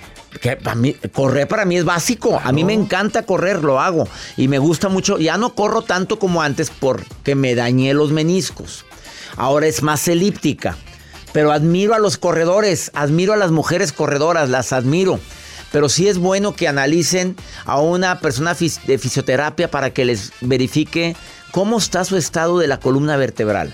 Que 0.41 0.55
para 0.55 0.75
mí, 0.75 0.93
correr 1.13 1.48
para 1.48 1.65
mí 1.65 1.77
es 1.77 1.84
básico. 1.84 2.39
A 2.41 2.51
mí 2.53 2.63
me 2.63 2.74
encanta 2.74 3.24
correr, 3.24 3.63
lo 3.63 3.81
hago. 3.81 4.08
Y 4.38 4.48
me 4.48 4.60
gusta 4.60 4.88
mucho. 4.88 5.17
Ya 5.17 5.38
no 5.38 5.55
corro 5.55 5.81
tanto 5.81 6.20
como 6.20 6.41
antes 6.41 6.72
porque 6.72 7.36
me 7.36 7.53
dañé 7.53 7.93
los 7.93 8.12
meniscos. 8.12 8.86
Ahora 9.36 9.67
es 9.67 9.84
más 9.84 10.08
elíptica. 10.08 10.77
Pero 11.34 11.51
admiro 11.51 11.93
a 11.93 12.00
los 12.00 12.17
corredores, 12.17 12.91
admiro 12.93 13.34
a 13.34 13.38
las 13.38 13.51
mujeres 13.51 13.91
corredoras, 13.93 14.50
las 14.50 14.72
admiro. 14.74 15.20
Pero 15.72 15.90
sí 15.90 16.08
es 16.08 16.18
bueno 16.18 16.56
que 16.56 16.68
analicen 16.68 17.36
a 17.66 17.80
una 17.80 18.20
persona 18.20 18.54
de 18.54 18.98
fisioterapia 18.98 19.72
para 19.72 19.92
que 19.92 20.06
les 20.06 20.32
verifique 20.42 21.16
cómo 21.51 21.78
está 21.78 22.06
su 22.06 22.18
estado 22.18 22.60
de 22.60 22.68
la 22.68 22.80
columna 22.80 23.18
vertebral. 23.18 23.74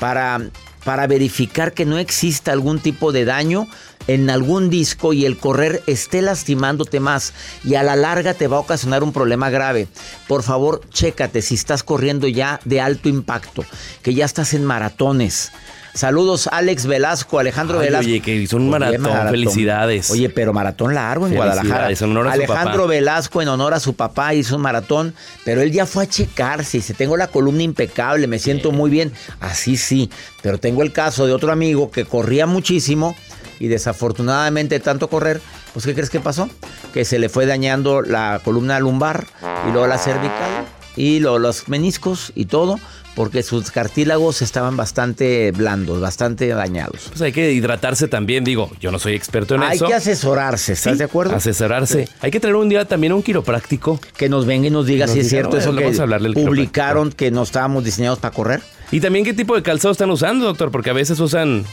Para, 0.00 0.40
para 0.84 1.06
verificar 1.06 1.72
que 1.72 1.84
no 1.84 1.98
exista 1.98 2.52
algún 2.52 2.80
tipo 2.80 3.12
de 3.12 3.24
daño 3.24 3.68
en 4.08 4.30
algún 4.30 4.70
disco 4.70 5.12
y 5.12 5.24
el 5.26 5.38
correr 5.38 5.82
esté 5.86 6.22
lastimándote 6.22 7.00
más 7.00 7.32
y 7.64 7.76
a 7.76 7.82
la 7.82 7.96
larga 7.96 8.34
te 8.34 8.48
va 8.48 8.56
a 8.56 8.60
ocasionar 8.60 9.02
un 9.02 9.12
problema 9.12 9.50
grave. 9.50 9.86
Por 10.28 10.42
favor, 10.42 10.80
chécate 10.90 11.42
si 11.42 11.54
estás 11.54 11.82
corriendo 11.82 12.26
ya 12.26 12.60
de 12.64 12.80
alto 12.80 13.08
impacto, 13.08 13.64
que 14.02 14.14
ya 14.14 14.24
estás 14.24 14.54
en 14.54 14.64
maratones. 14.64 15.52
Saludos 15.94 16.48
Alex 16.50 16.86
Velasco, 16.86 17.38
Alejandro 17.38 17.78
Ay, 17.78 17.86
Velasco. 17.86 18.06
oye, 18.08 18.20
que 18.20 18.34
hizo 18.34 18.56
un 18.56 18.70
maratón, 18.70 19.28
felicidades. 19.28 20.10
Oye, 20.10 20.30
pero 20.30 20.52
maratón 20.54 20.94
largo 20.94 21.26
en 21.26 21.34
Guadalajara. 21.34 21.90
en 21.90 22.02
honor 22.04 22.28
a 22.28 22.30
su 22.30 22.34
Alejandro 22.36 22.82
papá. 22.82 22.86
Velasco 22.86 23.42
en 23.42 23.48
honor 23.48 23.74
a 23.74 23.80
su 23.80 23.94
papá 23.94 24.32
hizo 24.32 24.56
un 24.56 24.62
maratón, 24.62 25.14
pero 25.44 25.60
él 25.60 25.70
ya 25.70 25.84
fue 25.84 26.04
a 26.04 26.08
checarse. 26.08 26.78
Dice, 26.78 26.94
tengo 26.94 27.16
la 27.18 27.26
columna 27.26 27.62
impecable, 27.62 28.26
me 28.26 28.38
siento 28.38 28.72
muy 28.72 28.90
bien. 28.90 29.12
Así 29.40 29.76
sí, 29.76 30.10
pero 30.40 30.58
tengo 30.58 30.82
el 30.82 30.92
caso 30.92 31.26
de 31.26 31.32
otro 31.34 31.52
amigo 31.52 31.90
que 31.90 32.06
corría 32.06 32.46
muchísimo 32.46 33.14
y 33.60 33.68
desafortunadamente 33.68 34.76
de 34.76 34.80
tanto 34.80 35.08
correr, 35.08 35.42
pues 35.74 35.84
¿qué 35.84 35.94
crees 35.94 36.10
que 36.10 36.20
pasó? 36.20 36.48
Que 36.94 37.04
se 37.04 37.18
le 37.18 37.28
fue 37.28 37.44
dañando 37.44 38.00
la 38.02 38.40
columna 38.42 38.80
lumbar 38.80 39.26
y 39.68 39.72
luego 39.72 39.86
la 39.86 39.98
cervical 39.98 40.64
y 40.96 41.20
luego 41.20 41.38
los 41.38 41.68
meniscos 41.68 42.32
y 42.34 42.46
todo, 42.46 42.78
porque 43.14 43.42
sus 43.42 43.70
cartílagos 43.70 44.42
estaban 44.42 44.76
bastante 44.76 45.50
blandos, 45.52 46.00
bastante 46.00 46.48
dañados. 46.48 47.06
Pues 47.08 47.20
hay 47.22 47.32
que 47.32 47.52
hidratarse 47.52 48.08
también, 48.08 48.44
digo, 48.44 48.70
yo 48.80 48.90
no 48.90 48.98
soy 48.98 49.14
experto 49.14 49.54
en 49.54 49.62
Hay 49.62 49.76
eso. 49.76 49.86
que 49.86 49.94
asesorarse, 49.94 50.72
¿estás 50.72 50.92
Sí, 50.94 50.98
de 50.98 51.04
acuerdo? 51.04 51.34
Asesorarse. 51.34 52.08
Hay 52.20 52.30
que 52.30 52.40
traer 52.40 52.56
un 52.56 52.68
día 52.68 52.84
también 52.86 53.12
un 53.12 53.22
quiropráctico. 53.22 54.00
Que 54.16 54.28
nos 54.28 54.46
venga 54.46 54.68
y 54.68 54.70
nos 54.70 54.86
diga 54.86 55.06
Nos 55.06 55.14
si 55.14 55.20
es 55.20 55.28
cierto 55.28 55.56
no, 55.56 55.58
eso 55.58 55.74
que 55.74 55.84
vamos 55.84 55.98
a 55.98 56.02
hablarle 56.02 56.28
al 56.28 56.34
publicaron 56.34 57.10
que 57.12 57.30
no 57.30 57.42
estábamos 57.42 57.84
diseñados 57.84 58.18
para 58.18 58.34
correr. 58.34 58.62
Y 58.90 59.00
también 59.00 59.24
qué 59.24 59.32
tipo 59.34 59.54
de 59.54 59.62
calzado 59.62 59.92
están 59.92 60.10
usando, 60.10 60.44
doctor, 60.44 60.70
porque 60.70 60.90
a 60.90 60.94
veces 60.94 61.18
usan 61.20 61.64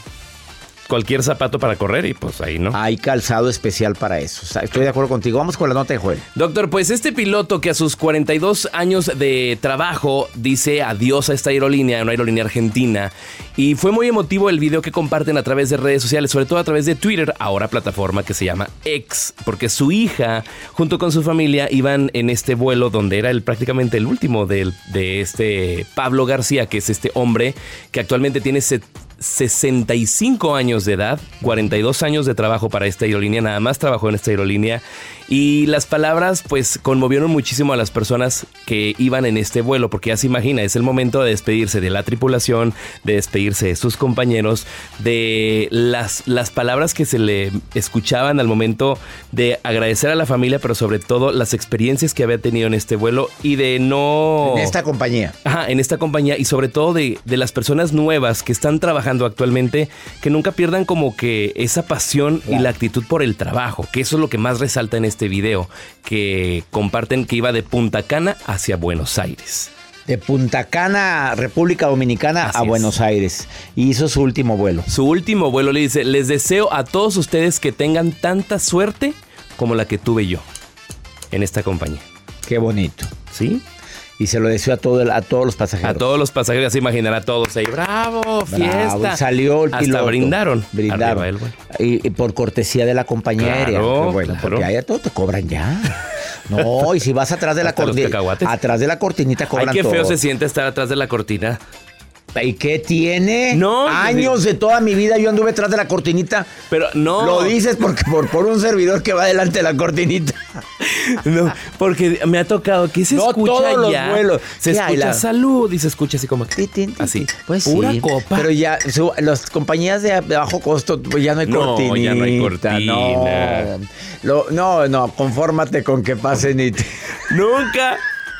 cualquier 0.90 1.22
zapato 1.22 1.58
para 1.58 1.76
correr 1.76 2.04
y 2.04 2.12
pues 2.12 2.42
ahí 2.42 2.58
no. 2.58 2.72
Hay 2.74 2.98
calzado 2.98 3.48
especial 3.48 3.94
para 3.94 4.18
eso. 4.18 4.42
O 4.42 4.46
sea, 4.46 4.60
estoy 4.60 4.82
de 4.82 4.90
acuerdo 4.90 5.08
contigo. 5.08 5.38
Vamos 5.38 5.56
con 5.56 5.70
la 5.70 5.74
nota 5.74 5.94
de 5.94 5.98
Joel. 5.98 6.18
Doctor, 6.34 6.68
pues 6.68 6.90
este 6.90 7.12
piloto 7.12 7.62
que 7.62 7.70
a 7.70 7.74
sus 7.74 7.96
42 7.96 8.68
años 8.74 9.10
de 9.16 9.56
trabajo 9.62 10.28
dice 10.34 10.82
adiós 10.82 11.30
a 11.30 11.32
esta 11.34 11.48
aerolínea, 11.50 12.02
una 12.02 12.10
aerolínea 12.10 12.44
argentina, 12.44 13.12
y 13.56 13.74
fue 13.76 13.92
muy 13.92 14.08
emotivo 14.08 14.50
el 14.50 14.58
video 14.58 14.82
que 14.82 14.90
comparten 14.92 15.36
a 15.38 15.42
través 15.42 15.70
de 15.70 15.76
redes 15.76 16.02
sociales, 16.02 16.30
sobre 16.30 16.46
todo 16.46 16.58
a 16.58 16.64
través 16.64 16.84
de 16.86 16.94
Twitter, 16.96 17.32
ahora 17.38 17.68
plataforma 17.68 18.22
que 18.22 18.34
se 18.34 18.44
llama 18.44 18.68
X, 18.84 19.32
porque 19.44 19.68
su 19.68 19.92
hija 19.92 20.44
junto 20.72 20.98
con 20.98 21.12
su 21.12 21.22
familia 21.22 21.68
iban 21.70 22.10
en 22.14 22.30
este 22.30 22.54
vuelo 22.54 22.90
donde 22.90 23.18
era 23.18 23.30
el, 23.30 23.42
prácticamente 23.42 23.96
el 23.96 24.06
último 24.06 24.46
del- 24.46 24.74
de 24.92 25.20
este 25.20 25.86
Pablo 25.94 26.26
García, 26.26 26.66
que 26.66 26.78
es 26.78 26.90
este 26.90 27.10
hombre 27.14 27.54
que 27.92 28.00
actualmente 28.00 28.40
tiene 28.40 28.60
set- 28.60 28.82
65 29.20 30.56
años 30.56 30.86
de 30.86 30.94
edad, 30.94 31.20
42 31.42 32.02
años 32.02 32.24
de 32.24 32.34
trabajo 32.34 32.70
para 32.70 32.86
esta 32.86 33.04
aerolínea, 33.04 33.42
nada 33.42 33.60
más 33.60 33.78
trabajó 33.78 34.08
en 34.08 34.14
esta 34.14 34.30
aerolínea 34.30 34.80
y 35.28 35.66
las 35.66 35.86
palabras 35.86 36.42
pues 36.46 36.78
conmovieron 36.82 37.30
muchísimo 37.30 37.72
a 37.72 37.76
las 37.76 37.90
personas 37.90 38.46
que 38.66 38.94
iban 38.98 39.26
en 39.26 39.36
este 39.36 39.60
vuelo 39.60 39.90
porque 39.90 40.08
ya 40.08 40.16
se 40.16 40.26
imagina, 40.26 40.62
es 40.62 40.74
el 40.74 40.82
momento 40.82 41.22
de 41.22 41.30
despedirse 41.30 41.82
de 41.82 41.90
la 41.90 42.02
tripulación, 42.02 42.72
de 43.04 43.14
despedirse 43.14 43.66
de 43.68 43.76
sus 43.76 43.98
compañeros, 43.98 44.66
de 44.98 45.68
las, 45.70 46.26
las 46.26 46.50
palabras 46.50 46.94
que 46.94 47.04
se 47.04 47.18
le 47.18 47.52
escuchaban 47.74 48.40
al 48.40 48.48
momento 48.48 48.98
de 49.32 49.60
agradecer 49.62 50.10
a 50.10 50.14
la 50.14 50.26
familia, 50.26 50.58
pero 50.58 50.74
sobre 50.74 50.98
todo 50.98 51.30
las 51.30 51.52
experiencias 51.52 52.14
que 52.14 52.24
había 52.24 52.38
tenido 52.38 52.66
en 52.66 52.74
este 52.74 52.96
vuelo 52.96 53.28
y 53.42 53.56
de 53.56 53.78
no... 53.78 54.54
En 54.56 54.62
esta 54.62 54.82
compañía. 54.82 55.34
Ajá, 55.44 55.70
en 55.70 55.78
esta 55.78 55.98
compañía 55.98 56.38
y 56.38 56.46
sobre 56.46 56.68
todo 56.68 56.94
de, 56.94 57.18
de 57.26 57.36
las 57.36 57.52
personas 57.52 57.92
nuevas 57.92 58.42
que 58.42 58.52
están 58.52 58.80
trabajando 58.80 59.09
actualmente, 59.18 59.88
que 60.20 60.30
nunca 60.30 60.52
pierdan 60.52 60.84
como 60.84 61.16
que 61.16 61.52
esa 61.56 61.82
pasión 61.82 62.42
y 62.48 62.58
la 62.58 62.70
actitud 62.70 63.04
por 63.08 63.22
el 63.22 63.36
trabajo, 63.36 63.86
que 63.92 64.00
eso 64.00 64.16
es 64.16 64.20
lo 64.20 64.28
que 64.28 64.38
más 64.38 64.60
resalta 64.60 64.96
en 64.96 65.04
este 65.04 65.28
video, 65.28 65.68
que 66.04 66.64
comparten 66.70 67.24
que 67.24 67.36
iba 67.36 67.52
de 67.52 67.62
Punta 67.62 68.02
Cana 68.02 68.36
hacia 68.46 68.76
Buenos 68.76 69.18
Aires. 69.18 69.70
De 70.06 70.18
Punta 70.18 70.64
Cana, 70.64 71.34
República 71.36 71.86
Dominicana, 71.86 72.46
Así 72.46 72.58
a 72.58 72.62
es. 72.62 72.68
Buenos 72.68 73.00
Aires. 73.00 73.48
Y 73.76 73.88
hizo 73.88 74.08
su 74.08 74.22
último 74.22 74.56
vuelo. 74.56 74.82
Su 74.86 75.06
último 75.06 75.50
vuelo 75.50 75.72
le 75.72 75.80
dice, 75.80 76.04
les 76.04 76.26
deseo 76.26 76.72
a 76.72 76.84
todos 76.84 77.16
ustedes 77.16 77.60
que 77.60 77.70
tengan 77.70 78.12
tanta 78.12 78.58
suerte 78.58 79.12
como 79.56 79.74
la 79.74 79.84
que 79.84 79.98
tuve 79.98 80.26
yo 80.26 80.40
en 81.30 81.42
esta 81.42 81.62
compañía. 81.62 82.00
Qué 82.46 82.58
bonito. 82.58 83.06
¿Sí? 83.30 83.62
Y 84.20 84.26
se 84.26 84.38
lo 84.38 84.48
deseo 84.48 84.74
a, 84.74 84.76
todo 84.76 85.00
el- 85.00 85.10
a 85.10 85.22
todos 85.22 85.46
los 85.46 85.56
pasajeros. 85.56 85.96
A 85.96 85.98
todos 85.98 86.18
los 86.18 86.30
pasajeros, 86.30 86.70
se 86.72 86.78
imaginan 86.78 87.14
a 87.14 87.22
todos 87.22 87.56
ahí, 87.56 87.64
bravo, 87.64 88.44
fiesta. 88.44 88.96
Bravo, 88.98 89.16
Salió 89.16 89.64
el 89.64 89.72
Hasta 89.72 89.78
piloto. 89.84 90.04
brindaron. 90.06 90.64
Brindaron. 90.72 91.16
Vuelo. 91.16 91.38
Y, 91.78 92.06
y 92.06 92.10
por 92.10 92.34
cortesía 92.34 92.84
de 92.84 92.92
la 92.92 93.04
compañía 93.04 93.46
Claro, 93.46 93.60
aérea. 93.60 93.80
Qué 93.80 94.12
bueno, 94.12 94.32
claro. 94.34 94.40
Porque 94.42 94.64
allá 94.64 94.82
todo 94.82 94.98
te 94.98 95.08
cobran 95.10 95.48
ya. 95.48 95.80
No, 96.50 96.94
y 96.94 97.00
si 97.00 97.12
vas 97.14 97.32
atrás 97.32 97.56
de 97.56 97.64
la 97.64 97.70
Hasta 97.70 97.86
cacahuates. 97.86 98.46
Atrás 98.46 98.78
de 98.80 98.86
la 98.88 98.98
cortinita 98.98 99.44
Ay, 99.44 99.50
cobran 99.50 99.74
qué 99.74 99.82
feo 99.82 100.02
todo. 100.02 100.04
se 100.04 100.18
siente 100.18 100.44
estar 100.44 100.66
atrás 100.66 100.88
de 100.90 100.96
la 100.96 101.06
cortina. 101.08 101.58
¿Y 102.42 102.52
qué 102.54 102.78
tiene? 102.78 103.54
No, 103.56 103.86
Años 103.88 104.44
de 104.44 104.54
toda 104.54 104.80
mi 104.80 104.94
vida 104.94 105.18
yo 105.18 105.30
anduve 105.30 105.46
detrás 105.48 105.70
de 105.70 105.76
la 105.76 105.88
cortinita. 105.88 106.46
Pero 106.70 106.86
no. 106.94 107.26
Lo 107.26 107.42
dices 107.42 107.76
porque 107.80 108.02
por, 108.10 108.28
por 108.28 108.46
un 108.46 108.60
servidor 108.60 109.02
que 109.02 109.12
va 109.12 109.26
delante 109.26 109.58
de 109.58 109.62
la 109.64 109.76
cortinita. 109.76 110.32
No, 111.24 111.52
porque 111.78 112.20
me 112.26 112.38
ha 112.38 112.44
tocado 112.44 112.90
que 112.90 113.04
se 113.04 113.14
No, 113.14 113.28
escucha 113.30 113.52
todos 113.52 113.76
los 113.78 113.92
ya. 113.92 114.10
vuelos. 114.10 114.40
Se 114.58 114.72
escucha 114.72 114.92
la- 115.06 115.12
salud 115.14 115.70
y 115.72 115.78
se 115.78 115.88
escucha 115.88 116.16
así 116.18 116.26
como 116.26 116.46
que- 116.46 116.68
así. 116.98 117.26
Pues 117.46 117.64
Pura 117.64 117.90
sí, 117.92 118.00
copa. 118.00 118.36
Pero 118.36 118.50
ya, 118.50 118.78
su- 118.90 119.12
las 119.18 119.48
compañías 119.50 120.02
de, 120.02 120.20
bajo 120.20 120.60
costo, 120.60 121.00
pues 121.02 121.22
ya 121.24 121.34
no 121.34 121.40
hay 121.40 121.46
No, 121.46 121.60
cortinita. 121.60 121.98
ya 122.00 122.14
no 122.14 122.24
hay 122.24 122.38
cortina. 122.40 122.78
No, 122.80 123.78
Lo- 124.22 124.46
no, 124.50 124.88
no, 124.88 125.08
confórmate 125.14 125.82
con 125.82 126.02
que 126.02 126.16
pasen 126.16 126.60
y 126.60 126.70
te- 126.72 126.84
Nunca 127.30 127.96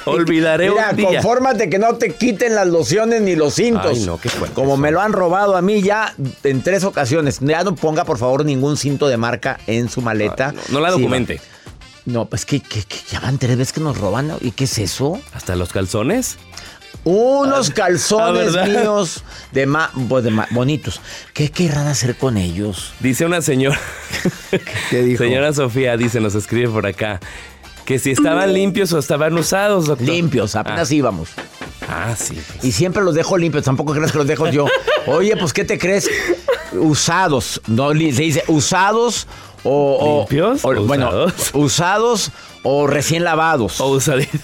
olvidaré 0.07 0.71
Mira, 0.71 0.89
un 0.91 0.97
día. 0.97 1.07
confórmate 1.09 1.69
que 1.71 1.79
no 1.79 1.95
te 1.97 2.15
quiten 2.15 2.55
las 2.55 2.67
lociones 2.67 3.23
ni 3.23 3.37
los 3.37 3.55
cintos. 3.55 3.93
Ay, 3.99 4.05
no, 4.07 4.19
qué 4.19 4.29
fuerte 4.29 4.55
Como 4.55 4.73
eso. 4.75 4.77
me 4.81 4.91
lo 4.91 5.01
han 5.01 5.13
robado 5.13 5.57
a 5.57 5.63
mí 5.63 5.83
ya 5.83 6.15
en 6.45 6.63
tres 6.63 6.85
ocasiones. 6.85 7.39
Ya 7.41 7.63
no 7.65 7.75
ponga, 7.75 8.05
por 8.05 8.19
favor, 8.19 8.45
ningún 8.45 8.77
cinto 8.77 9.09
de 9.09 9.17
marca 9.17 9.59
en 9.67 9.89
su 9.89 10.01
maleta. 10.03 10.51
Ay, 10.51 10.57
no, 10.57 10.63
no 10.75 10.81
la 10.81 10.91
documente. 10.91 11.41
no, 12.07 12.25
pues 12.27 12.45
que, 12.45 12.61
que- 12.61 12.83
que 12.83 12.97
ya 13.11 13.21
van 13.21 13.39
tres 13.39 13.57
veces 13.59 13.73
que 13.73 13.81
nos 13.81 13.99
roban. 13.99 14.33
¿Y 14.41 14.53
qué 14.53 14.65
es 14.65 14.79
eso? 14.79 15.21
Hasta 15.35 15.55
los 15.57 15.73
calzones. 15.73 16.39
Unos 17.05 17.71
Ah, 17.71 17.75
calzones 17.75 18.53
míos 18.69 19.23
de, 19.53 19.65
ma- 19.65 19.91
pues, 20.09 20.23
de 20.25 20.31
ma- 20.31 20.47
bonitos. 20.51 21.01
¿Qué 21.33 21.51
querrán 21.51 21.87
hacer 21.87 22.17
con 22.17 22.37
ellos? 22.37 22.93
Dice 23.01 23.25
una 23.25 23.41
señora. 23.41 23.81
¿Qué 24.91 25.03
dijo? 25.03 25.23
Señora 25.25 25.53
Sofía 25.55 25.97
dice, 25.97 26.21
nos 26.21 26.35
escribe 26.35 26.69
por 26.69 26.87
acá. 26.87 27.19
Que 27.91 27.99
si 27.99 28.13
estaban 28.13 28.53
limpios 28.55 28.93
o 28.93 29.01
estaban 29.01 29.37
usados, 29.37 29.87
doctor. 29.87 30.07
Limpios, 30.07 30.55
apenas 30.55 30.89
Ah, 30.91 30.95
íbamos. 30.95 31.31
ah, 31.89 32.15
sí. 32.17 32.41
pues. 32.53 32.65
Y 32.65 32.71
siempre 32.71 33.03
los 33.03 33.17
dejo 33.17 33.37
limpios, 33.37 33.65
tampoco 33.65 33.93
crees 33.93 34.13
que 34.13 34.19
los 34.19 34.29
dejo 34.29 34.49
yo. 34.49 34.67
Oye, 35.09 35.37
pues, 35.37 35.53
¿qué 35.53 35.65
te 35.65 35.77
crees? 35.77 36.09
Usados. 36.73 37.61
No, 37.67 37.91
se 37.91 37.97
dice 37.97 38.45
usados 38.47 39.27
o. 39.65 40.21
¿Limpios 40.29 40.65
o- 40.65 40.69
o 40.69 40.85
bueno, 40.85 41.09
usados? 41.09 41.51
usados 41.55 42.31
o 42.63 42.87
recién 42.87 43.25
lavados. 43.25 43.81
O 43.81 43.89
usadito. 43.89 44.39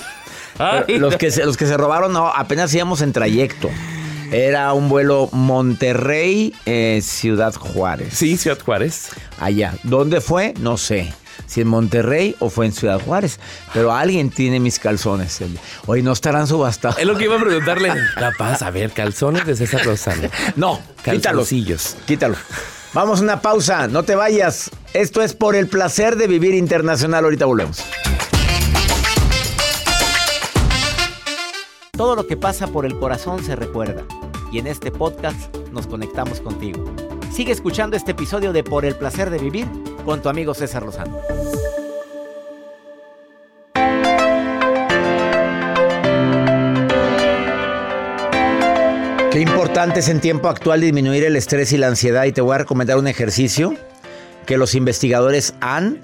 Ay, 0.58 0.82
Pero 0.88 0.98
los, 0.98 1.16
que 1.16 1.30
se, 1.30 1.44
los 1.44 1.56
que 1.56 1.66
se 1.66 1.76
robaron, 1.76 2.12
no, 2.12 2.26
apenas 2.26 2.74
íbamos 2.74 3.00
en 3.00 3.12
trayecto. 3.12 3.70
Era 4.32 4.72
un 4.72 4.88
vuelo 4.88 5.28
Monterrey, 5.30 6.52
eh, 6.64 6.98
Ciudad 7.00 7.54
Juárez. 7.54 8.12
Sí, 8.12 8.36
Ciudad 8.36 8.58
Juárez. 8.58 9.10
Allá. 9.38 9.74
¿Dónde 9.84 10.20
fue? 10.20 10.52
No 10.58 10.76
sé. 10.78 11.12
Si 11.46 11.60
en 11.60 11.68
Monterrey 11.68 12.36
o 12.40 12.50
fue 12.50 12.66
en 12.66 12.72
Ciudad 12.72 13.00
Juárez. 13.00 13.38
Pero 13.72 13.92
alguien 13.92 14.30
tiene 14.30 14.60
mis 14.60 14.78
calzones. 14.78 15.40
Hoy 15.86 16.02
no 16.02 16.12
estarán 16.12 16.46
subastados. 16.46 16.98
Es 16.98 17.06
lo 17.06 17.16
que 17.16 17.24
iba 17.24 17.36
a 17.36 17.40
preguntarle. 17.40 17.92
La 18.16 18.32
paz, 18.32 18.62
a 18.62 18.70
ver, 18.70 18.92
calzones 18.92 19.46
de 19.46 19.56
César 19.56 19.84
Lozano. 19.86 20.28
No, 20.56 20.80
quítalos. 20.98 21.22
Calzoncillos. 21.22 21.96
Quítalo. 22.06 22.36
Vamos 22.92 23.20
a 23.20 23.22
una 23.24 23.42
pausa, 23.42 23.88
no 23.88 24.04
te 24.04 24.14
vayas. 24.14 24.70
Esto 24.94 25.20
es 25.20 25.34
por 25.34 25.54
el 25.54 25.68
placer 25.68 26.16
de 26.16 26.26
vivir 26.26 26.54
internacional. 26.54 27.24
Ahorita 27.24 27.44
volvemos. 27.44 27.84
Todo 31.96 32.14
lo 32.14 32.26
que 32.26 32.36
pasa 32.36 32.66
por 32.66 32.86
el 32.86 32.98
corazón 32.98 33.44
se 33.44 33.56
recuerda. 33.56 34.04
Y 34.52 34.58
en 34.58 34.66
este 34.66 34.90
podcast 34.90 35.54
nos 35.72 35.86
conectamos 35.86 36.40
contigo. 36.40 36.84
Sigue 37.32 37.52
escuchando 37.52 37.96
este 37.96 38.12
episodio 38.12 38.52
de 38.52 38.64
Por 38.64 38.84
el 38.84 38.94
placer 38.94 39.28
de 39.28 39.38
vivir 39.38 39.66
con 40.06 40.22
tu 40.22 40.28
amigo 40.28 40.54
César 40.54 40.84
Lozano. 40.84 41.20
Qué 49.32 49.40
importante 49.40 50.00
es 50.00 50.08
en 50.08 50.20
tiempo 50.20 50.48
actual 50.48 50.80
disminuir 50.80 51.24
el 51.24 51.36
estrés 51.36 51.72
y 51.72 51.76
la 51.76 51.88
ansiedad 51.88 52.24
y 52.24 52.32
te 52.32 52.40
voy 52.40 52.54
a 52.54 52.58
recomendar 52.58 52.96
un 52.96 53.08
ejercicio 53.08 53.74
que 54.46 54.56
los 54.56 54.74
investigadores 54.74 55.54
han 55.60 56.00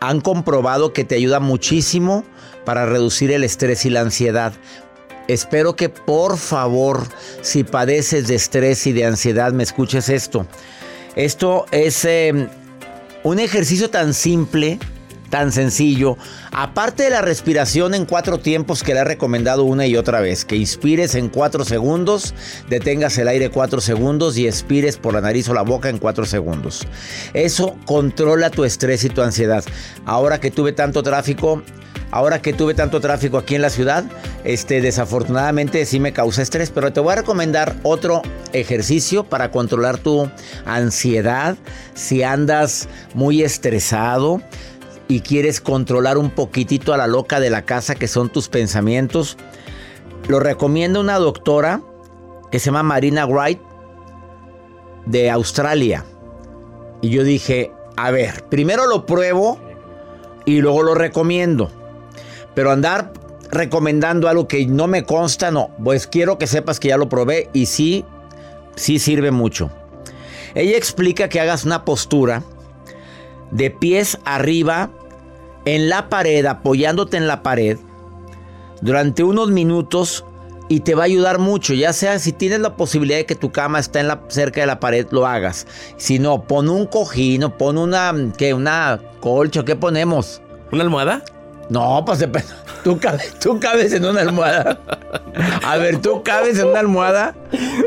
han 0.00 0.20
comprobado 0.20 0.92
que 0.92 1.04
te 1.04 1.14
ayuda 1.14 1.38
muchísimo 1.38 2.24
para 2.64 2.86
reducir 2.86 3.30
el 3.30 3.44
estrés 3.44 3.84
y 3.84 3.90
la 3.90 4.00
ansiedad. 4.00 4.52
Espero 5.28 5.76
que 5.76 5.88
por 5.90 6.38
favor, 6.38 7.04
si 7.42 7.62
padeces 7.62 8.26
de 8.26 8.34
estrés 8.34 8.84
y 8.88 8.92
de 8.92 9.04
ansiedad, 9.04 9.52
me 9.52 9.62
escuches 9.62 10.08
esto. 10.08 10.44
Esto 11.14 11.66
es 11.70 12.04
eh, 12.04 12.48
un 13.24 13.38
ejercicio 13.38 13.90
tan 13.90 14.14
simple, 14.14 14.78
tan 15.30 15.50
sencillo. 15.50 16.16
Aparte 16.50 17.04
de 17.04 17.10
la 17.10 17.22
respiración 17.22 17.94
en 17.94 18.04
cuatro 18.04 18.38
tiempos 18.38 18.82
que 18.82 18.94
le 18.94 19.00
he 19.00 19.04
recomendado 19.04 19.64
una 19.64 19.86
y 19.86 19.96
otra 19.96 20.20
vez, 20.20 20.44
que 20.44 20.56
inspires 20.56 21.14
en 21.14 21.28
cuatro 21.28 21.64
segundos, 21.64 22.34
detengas 22.68 23.16
el 23.18 23.28
aire 23.28 23.50
cuatro 23.50 23.80
segundos 23.80 24.36
y 24.36 24.46
expires 24.46 24.98
por 24.98 25.14
la 25.14 25.20
nariz 25.20 25.48
o 25.48 25.54
la 25.54 25.62
boca 25.62 25.88
en 25.88 25.98
cuatro 25.98 26.26
segundos. 26.26 26.86
Eso 27.32 27.76
controla 27.86 28.50
tu 28.50 28.64
estrés 28.64 29.04
y 29.04 29.08
tu 29.08 29.22
ansiedad. 29.22 29.64
Ahora 30.04 30.38
que 30.38 30.50
tuve 30.50 30.72
tanto 30.72 31.02
tráfico, 31.02 31.62
Ahora 32.12 32.42
que 32.42 32.52
tuve 32.52 32.74
tanto 32.74 33.00
tráfico 33.00 33.38
aquí 33.38 33.54
en 33.54 33.62
la 33.62 33.70
ciudad, 33.70 34.04
este, 34.44 34.82
desafortunadamente 34.82 35.86
sí 35.86 35.98
me 35.98 36.12
causa 36.12 36.42
estrés, 36.42 36.70
pero 36.70 36.92
te 36.92 37.00
voy 37.00 37.14
a 37.14 37.16
recomendar 37.16 37.74
otro 37.82 38.20
ejercicio 38.52 39.24
para 39.24 39.50
controlar 39.50 39.96
tu 39.96 40.30
ansiedad. 40.66 41.56
Si 41.94 42.22
andas 42.22 42.86
muy 43.14 43.42
estresado 43.42 44.42
y 45.08 45.20
quieres 45.20 45.62
controlar 45.62 46.18
un 46.18 46.28
poquitito 46.28 46.92
a 46.92 46.98
la 46.98 47.06
loca 47.06 47.40
de 47.40 47.48
la 47.48 47.62
casa 47.62 47.94
que 47.94 48.08
son 48.08 48.28
tus 48.28 48.50
pensamientos, 48.50 49.38
lo 50.28 50.38
recomienda 50.38 51.00
una 51.00 51.16
doctora 51.16 51.80
que 52.50 52.58
se 52.58 52.66
llama 52.66 52.82
Marina 52.82 53.24
Wright 53.24 53.58
de 55.06 55.30
Australia. 55.30 56.04
Y 57.00 57.08
yo 57.08 57.24
dije, 57.24 57.72
a 57.96 58.10
ver, 58.10 58.44
primero 58.50 58.86
lo 58.86 59.06
pruebo 59.06 59.58
y 60.44 60.60
luego 60.60 60.82
lo 60.82 60.94
recomiendo. 60.94 61.70
Pero 62.54 62.70
andar 62.70 63.12
recomendando 63.50 64.28
algo 64.28 64.48
que 64.48 64.66
no 64.66 64.88
me 64.88 65.04
consta, 65.04 65.50
no. 65.50 65.70
Pues 65.82 66.06
quiero 66.06 66.38
que 66.38 66.46
sepas 66.46 66.80
que 66.80 66.88
ya 66.88 66.96
lo 66.96 67.08
probé 67.08 67.50
y 67.52 67.66
sí, 67.66 68.04
sí 68.76 68.98
sirve 68.98 69.30
mucho. 69.30 69.70
Ella 70.54 70.76
explica 70.76 71.28
que 71.28 71.40
hagas 71.40 71.64
una 71.64 71.84
postura 71.84 72.42
de 73.50 73.70
pies 73.70 74.18
arriba 74.24 74.90
en 75.64 75.88
la 75.88 76.08
pared, 76.08 76.44
apoyándote 76.46 77.16
en 77.16 77.26
la 77.26 77.42
pared, 77.42 77.78
durante 78.80 79.22
unos 79.22 79.50
minutos 79.50 80.24
y 80.68 80.80
te 80.80 80.94
va 80.94 81.02
a 81.02 81.06
ayudar 81.06 81.38
mucho. 81.38 81.74
Ya 81.74 81.92
sea 81.92 82.18
si 82.18 82.32
tienes 82.32 82.60
la 82.60 82.76
posibilidad 82.76 83.18
de 83.18 83.26
que 83.26 83.34
tu 83.34 83.52
cama 83.52 83.78
está 83.78 84.00
en 84.00 84.08
la, 84.08 84.22
cerca 84.28 84.62
de 84.62 84.66
la 84.66 84.80
pared, 84.80 85.06
lo 85.10 85.26
hagas. 85.26 85.66
Si 85.98 86.18
no, 86.18 86.44
pon 86.44 86.68
un 86.68 86.86
cojín 86.86 87.44
o 87.44 87.56
pon 87.56 87.78
una, 87.78 88.14
¿qué? 88.36 88.54
Una 88.54 89.00
colcha, 89.20 89.64
¿qué 89.64 89.76
ponemos? 89.76 90.40
¿Una 90.72 90.82
almohada? 90.82 91.22
No, 91.72 92.04
pues. 92.04 92.22
¿Tú 92.84 92.98
cabes, 92.98 93.38
tú 93.38 93.58
cabes 93.58 93.94
en 93.94 94.04
una 94.04 94.20
almohada. 94.20 94.78
A 95.64 95.78
ver, 95.78 96.02
¿tú 96.02 96.22
cabes 96.22 96.58
en 96.58 96.68
una 96.68 96.80
almohada? 96.80 97.34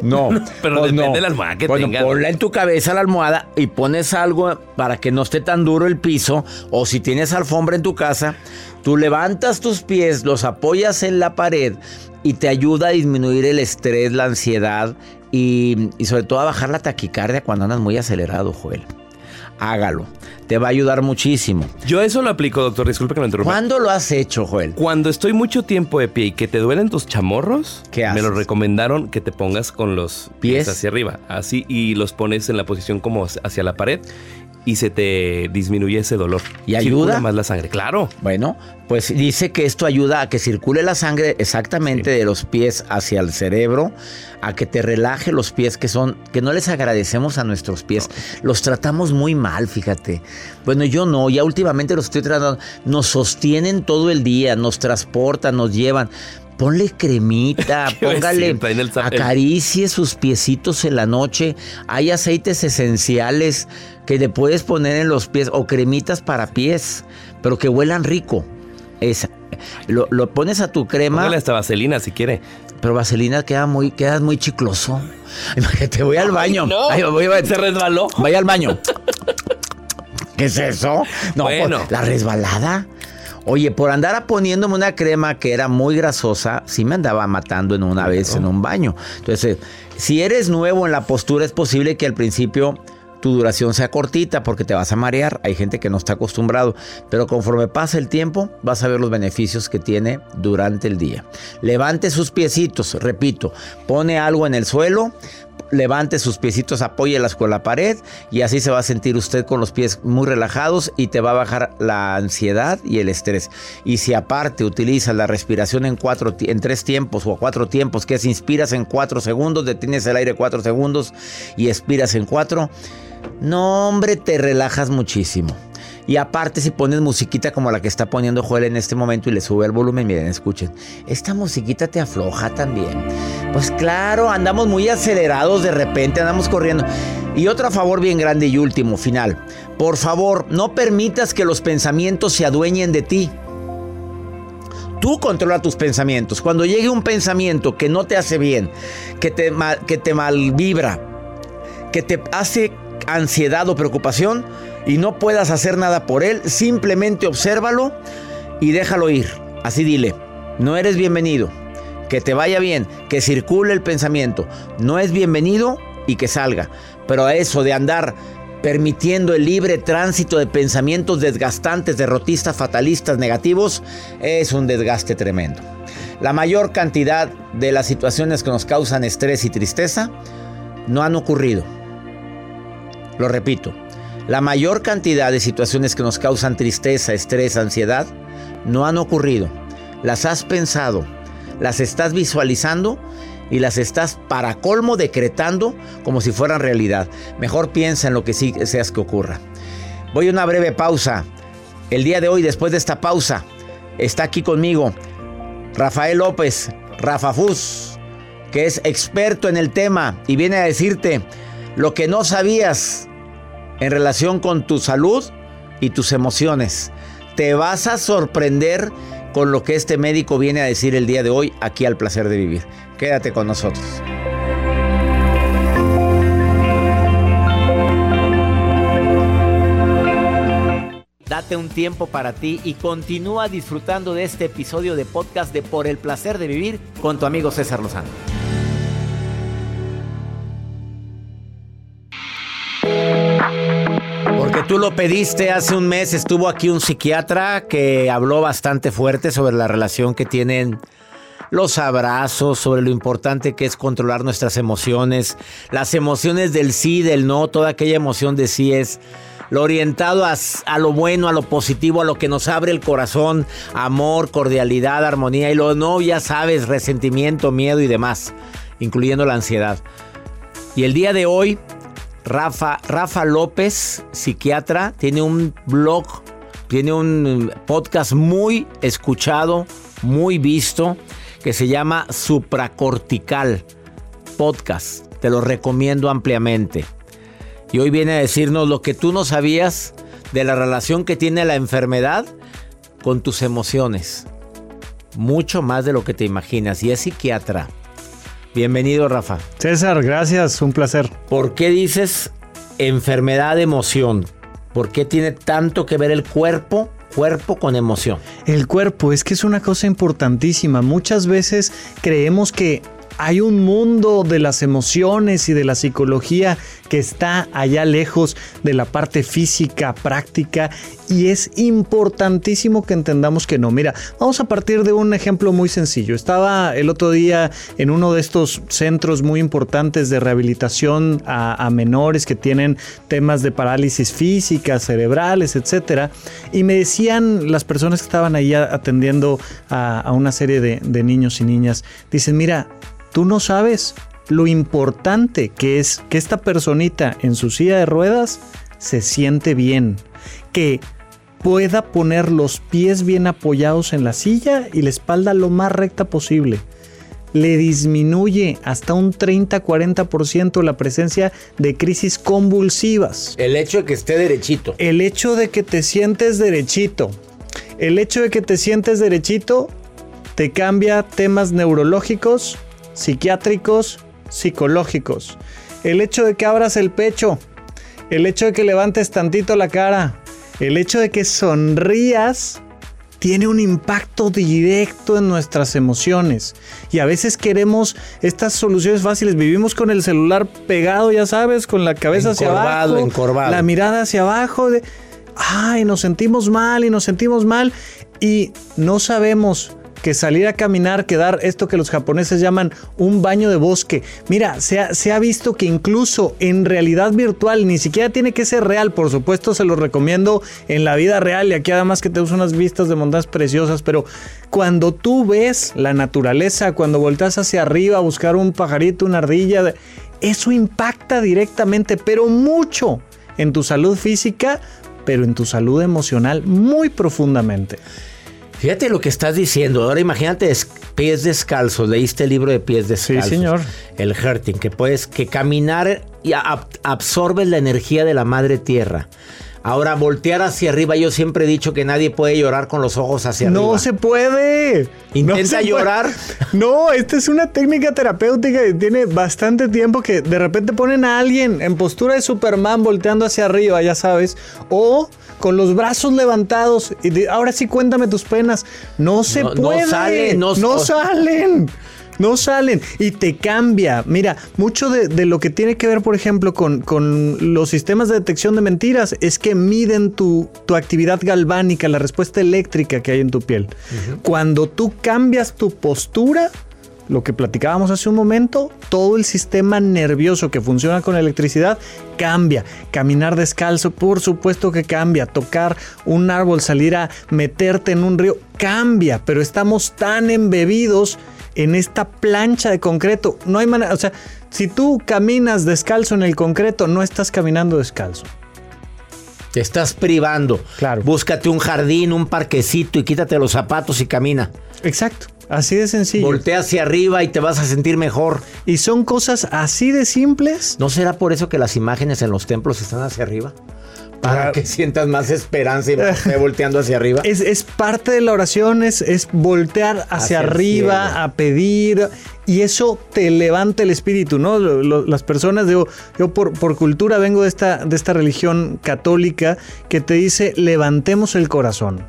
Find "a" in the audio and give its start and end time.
12.88-12.92, 16.40-16.46, 20.68-20.70, 40.22-40.30, 44.42-44.54, 47.38-47.44, 58.12-58.16, 70.62-70.72, 94.92-94.96, 98.84-98.88, 108.78-108.84, 111.32-111.34, 117.34-117.40, 167.26-167.36, 200.28-200.32, 210.56-210.64, 217.88-217.98, 220.62-220.66, 260.26-260.34, 260.66-260.78, 261.30-261.32, 262.02-262.06, 288.14-288.20, 324.40-324.46, 331.26-331.70, 339.70-340.00, 340.00-340.12, 387.00-387.06, 400.48-400.54, 417.98-418.02, 451.04-451.18, 486.96-487.10, 507.60-507.66, 521.24-521.34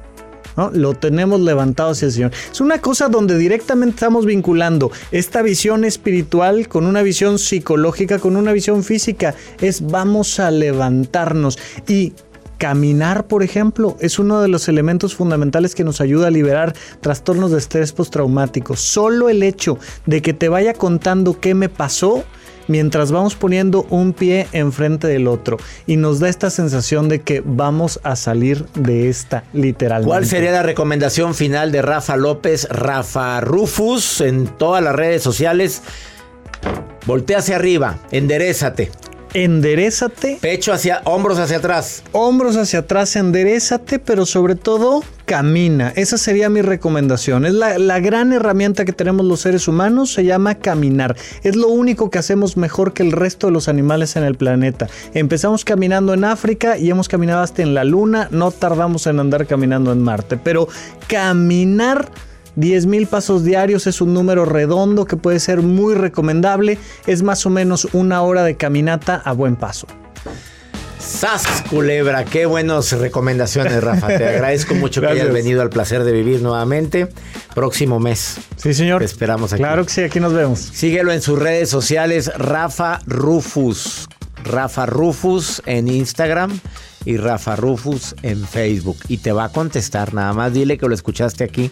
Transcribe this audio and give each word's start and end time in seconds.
¿No? 0.57 0.71
Lo 0.71 0.95
tenemos 0.95 1.41
levantado 1.41 1.91
hacia 1.91 2.07
el 2.07 2.13
Señor. 2.13 2.33
Es 2.51 2.61
una 2.61 2.81
cosa 2.81 3.09
donde 3.09 3.39
directamente 3.39 3.97
estamos 3.97 4.27
vinculando 4.27 4.91
esta 5.13 5.43
visión 5.43 5.85
espiritual 5.85 6.69
con 6.69 6.87
una 6.87 7.03
visión 7.03 7.39
psicológica, 7.39 8.19
con 8.19 8.37
una 8.37 8.53
visión 8.53 8.85
física. 8.85 9.35
Es 9.61 9.87
vamos 9.87 10.41
a 10.41 10.51
levantarnos 10.51 11.59
y 11.89 12.13
Caminar, 12.59 13.27
por 13.27 13.43
ejemplo, 13.43 13.99
es 14.01 14.19
uno 14.19 14.41
de 14.41 14.49
los 14.49 14.69
elementos 14.69 15.15
fundamentales 15.15 15.75
que 15.75 15.85
nos 15.85 16.01
ayuda 16.01 16.29
a 16.29 16.31
liberar 16.31 16.75
trastornos 17.03 17.51
de 17.51 17.59
estrés 17.59 17.93
postraumático. 17.93 18.77
Solo 18.77 19.29
el 19.29 19.43
hecho 19.43 19.79
de 20.07 20.23
que 20.23 20.33
te 20.33 20.49
vaya 20.49 20.73
contando 20.73 21.39
qué 21.39 21.55
me 21.55 21.69
pasó 21.69 22.25
mientras 22.69 23.13
vamos 23.13 23.35
poniendo 23.35 23.87
un 23.91 24.13
pie 24.13 24.47
enfrente 24.53 25.07
del 25.07 25.29
otro 25.29 25.57
y 25.87 25.97
nos 25.97 26.21
da 26.21 26.29
esta 26.29 26.51
sensación 26.51 27.09
de 27.09 27.21
que 27.23 27.43
vamos 27.45 28.01
a 28.03 28.17
salir 28.17 28.67
de 28.75 29.09
esta 29.09 29.45
literalmente. 29.53 30.09
¿Cuál 30.09 30.27
sería 30.27 30.53
la 30.53 30.63
recomendación 30.63 31.35
final 31.35 31.73
de 31.73 31.83
Rafa 31.83 32.17
López, 32.17 32.69
Rafa 32.71 33.41
Rufus 33.41 34.21
en 34.21 34.47
todas 34.47 34.83
las 34.83 34.95
redes 34.95 35.23
sociales? 35.23 35.83
Voltea 37.07 37.39
hacia 37.39 37.57
arriba, 37.57 37.99
enderezate. 38.11 38.91
Enderezate, 39.37 40.39
Pecho 40.41 40.73
hacia, 40.73 41.03
hombros 41.05 41.39
hacia 41.39 41.59
atrás. 41.59 42.03
hombros 42.13 42.57
hacia 42.57 42.79
atrás, 42.79 43.17
enderezate, 43.17 43.99
pero 43.99 44.25
sobre 44.25 44.55
todo 44.55 45.05
camina. 45.27 45.93
Esa 45.95 46.17
sería 46.17 46.49
mi 46.49 46.63
recomendación. 46.63 47.45
Es 47.45 47.53
la, 47.53 47.77
la 47.79 48.01
gran 48.01 48.33
herramienta 48.33 48.87
que 48.87 48.95
tenemos 48.95 49.27
los 49.27 49.41
seres 49.41 49.69
humanos, 49.69 50.11
se 50.15 50.25
llama 50.25 50.55
caminar. 50.55 51.17
Es 51.43 51.55
lo 51.55 51.69
único 51.69 52.09
que 52.11 52.19
hacemos 52.19 52.57
mejor 52.57 52.95
que 52.95 53.03
el 53.03 53.13
resto 53.13 53.49
de 53.49 53.53
los 53.53 53.69
animales 53.69 54.17
en 54.17 54.25
el 54.25 54.37
planeta. 54.37 54.89
Empezamos 55.13 55.67
caminando 55.67 56.15
en 56.15 56.25
África 56.25 56.79
y 56.79 56.89
hemos 56.89 57.07
caminado 57.07 57.43
hasta 57.43 57.61
en 57.61 57.75
la 57.75 57.85
Luna, 57.85 58.29
no 58.31 58.53
tardamos 58.53 59.07
en 59.07 59.21
andar 59.21 59.47
caminando 59.47 59.93
en 59.93 60.01
Marte, 60.01 60.39
pero 60.39 60.67
caminar 61.09 62.11
10 62.57 62.87
mil 62.87 63.07
pasos 63.07 63.45
diarios 63.45 63.87
es 63.87 64.01
un 64.01 64.15
número 64.15 64.45
redondo 64.45 65.05
que 65.05 65.17
puede 65.17 65.41
ser 65.41 65.63
muy 65.63 65.95
recomendable. 65.95 66.79
Es 67.07 67.23
más 67.23 67.47
o 67.47 67.51
menos 67.51 67.87
una 67.93 68.23
hora 68.23 68.43
de 68.45 68.57
caminata 68.57 69.23
a 69.25 69.33
buen 69.33 69.57
paso. 69.57 69.87
¡Sas, 70.99 71.63
culebra! 71.71 72.25
Qué 72.25 72.47
buenas 72.47 72.91
recomendaciones, 72.93 73.83
Rafa. 73.83 74.09
Te 74.09 74.27
agradezco 74.29 74.75
mucho 74.75 75.01
que 75.01 75.07
hayas 75.07 75.33
venido 75.33 75.63
al 75.63 75.71
placer 75.71 76.03
de 76.03 76.13
vivir 76.13 76.43
nuevamente. 76.43 77.09
Próximo 77.55 78.01
mes. 78.01 78.39
Sí, 78.57 78.75
señor. 78.75 78.99
Te 78.99 79.05
esperamos 79.05 79.53
aquí. 79.53 79.61
Claro 79.61 79.85
que 79.85 79.93
sí, 79.93 80.03
aquí 80.03 80.19
nos 80.19 80.33
vemos. 80.33 80.59
Síguelo 80.59 81.13
en 81.13 81.23
sus 81.23 81.39
redes 81.39 81.71
sociales, 81.71 82.33
Rafa 82.37 83.01
Rufus. 83.07 84.09
Rafa 84.45 84.87
Rufus 84.87 85.63
en 85.67 85.89
Instagram 85.89 86.59
y 87.07 87.17
Rafa 87.17 87.57
Rufus 87.57 88.15
en 88.23 88.47
Facebook. 88.47 88.99
Y 89.09 89.19
te 89.19 89.33
va 89.33 89.45
a 89.45 89.49
contestar, 89.49 90.13
nada 90.13 90.35
más 90.35 90.53
dile 90.53 90.77
que 90.77 90.87
lo 90.87 90.95
escuchaste 90.95 91.45
aquí. 91.45 91.71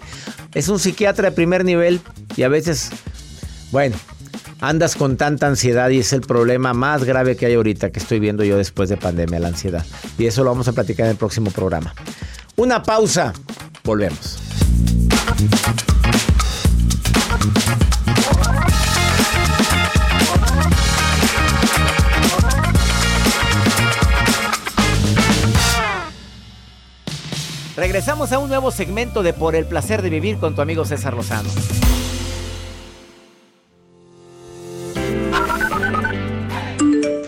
Es 0.55 0.69
un 0.69 0.79
psiquiatra 0.79 1.29
de 1.29 1.37
primer 1.37 1.65
nivel 1.65 2.01
y 2.37 2.45
a 2.45 2.49
veces, 2.49 2.91
bueno, 3.71 3.97
andas 4.61 4.97
con 4.97 5.17
tanta 5.19 5.49
ansiedad 5.49 5.91
y 5.91 5.99
es 5.99 6.13
el 6.13 6.23
problema 6.23 6.73
más 6.73 7.05
grave 7.05 7.37
que 7.37 7.47
hay 7.47 7.55
ahorita 7.55 7.91
que 7.91 7.99
estoy 7.99 8.21
viendo 8.21 8.45
yo 8.45 8.57
después 8.57 8.89
de 8.89 8.97
pandemia, 8.97 9.41
la 9.41 9.49
ansiedad. 9.49 9.85
Y 10.17 10.27
eso 10.27 10.45
lo 10.45 10.51
vamos 10.51 10.69
a 10.69 10.73
platicar 10.73 11.07
en 11.07 11.13
el 11.13 11.19
próximo 11.19 11.51
programa. 11.51 11.93
Una 12.57 12.83
pausa, 12.83 13.33
volvemos. 13.83 14.39
Regresamos 27.85 28.33
a 28.33 28.39
un 28.39 28.49
nuevo 28.49 28.71
segmento 28.71 29.23
de 29.23 29.35
Por 29.35 29.55
el 29.55 29.67
placer 29.67 30.01
de 30.01 30.09
vivir 30.09 30.39
con 30.39 30.55
tu 30.55 30.63
amigo 30.63 30.87
César 30.87 31.13
Lozano. 31.13 31.51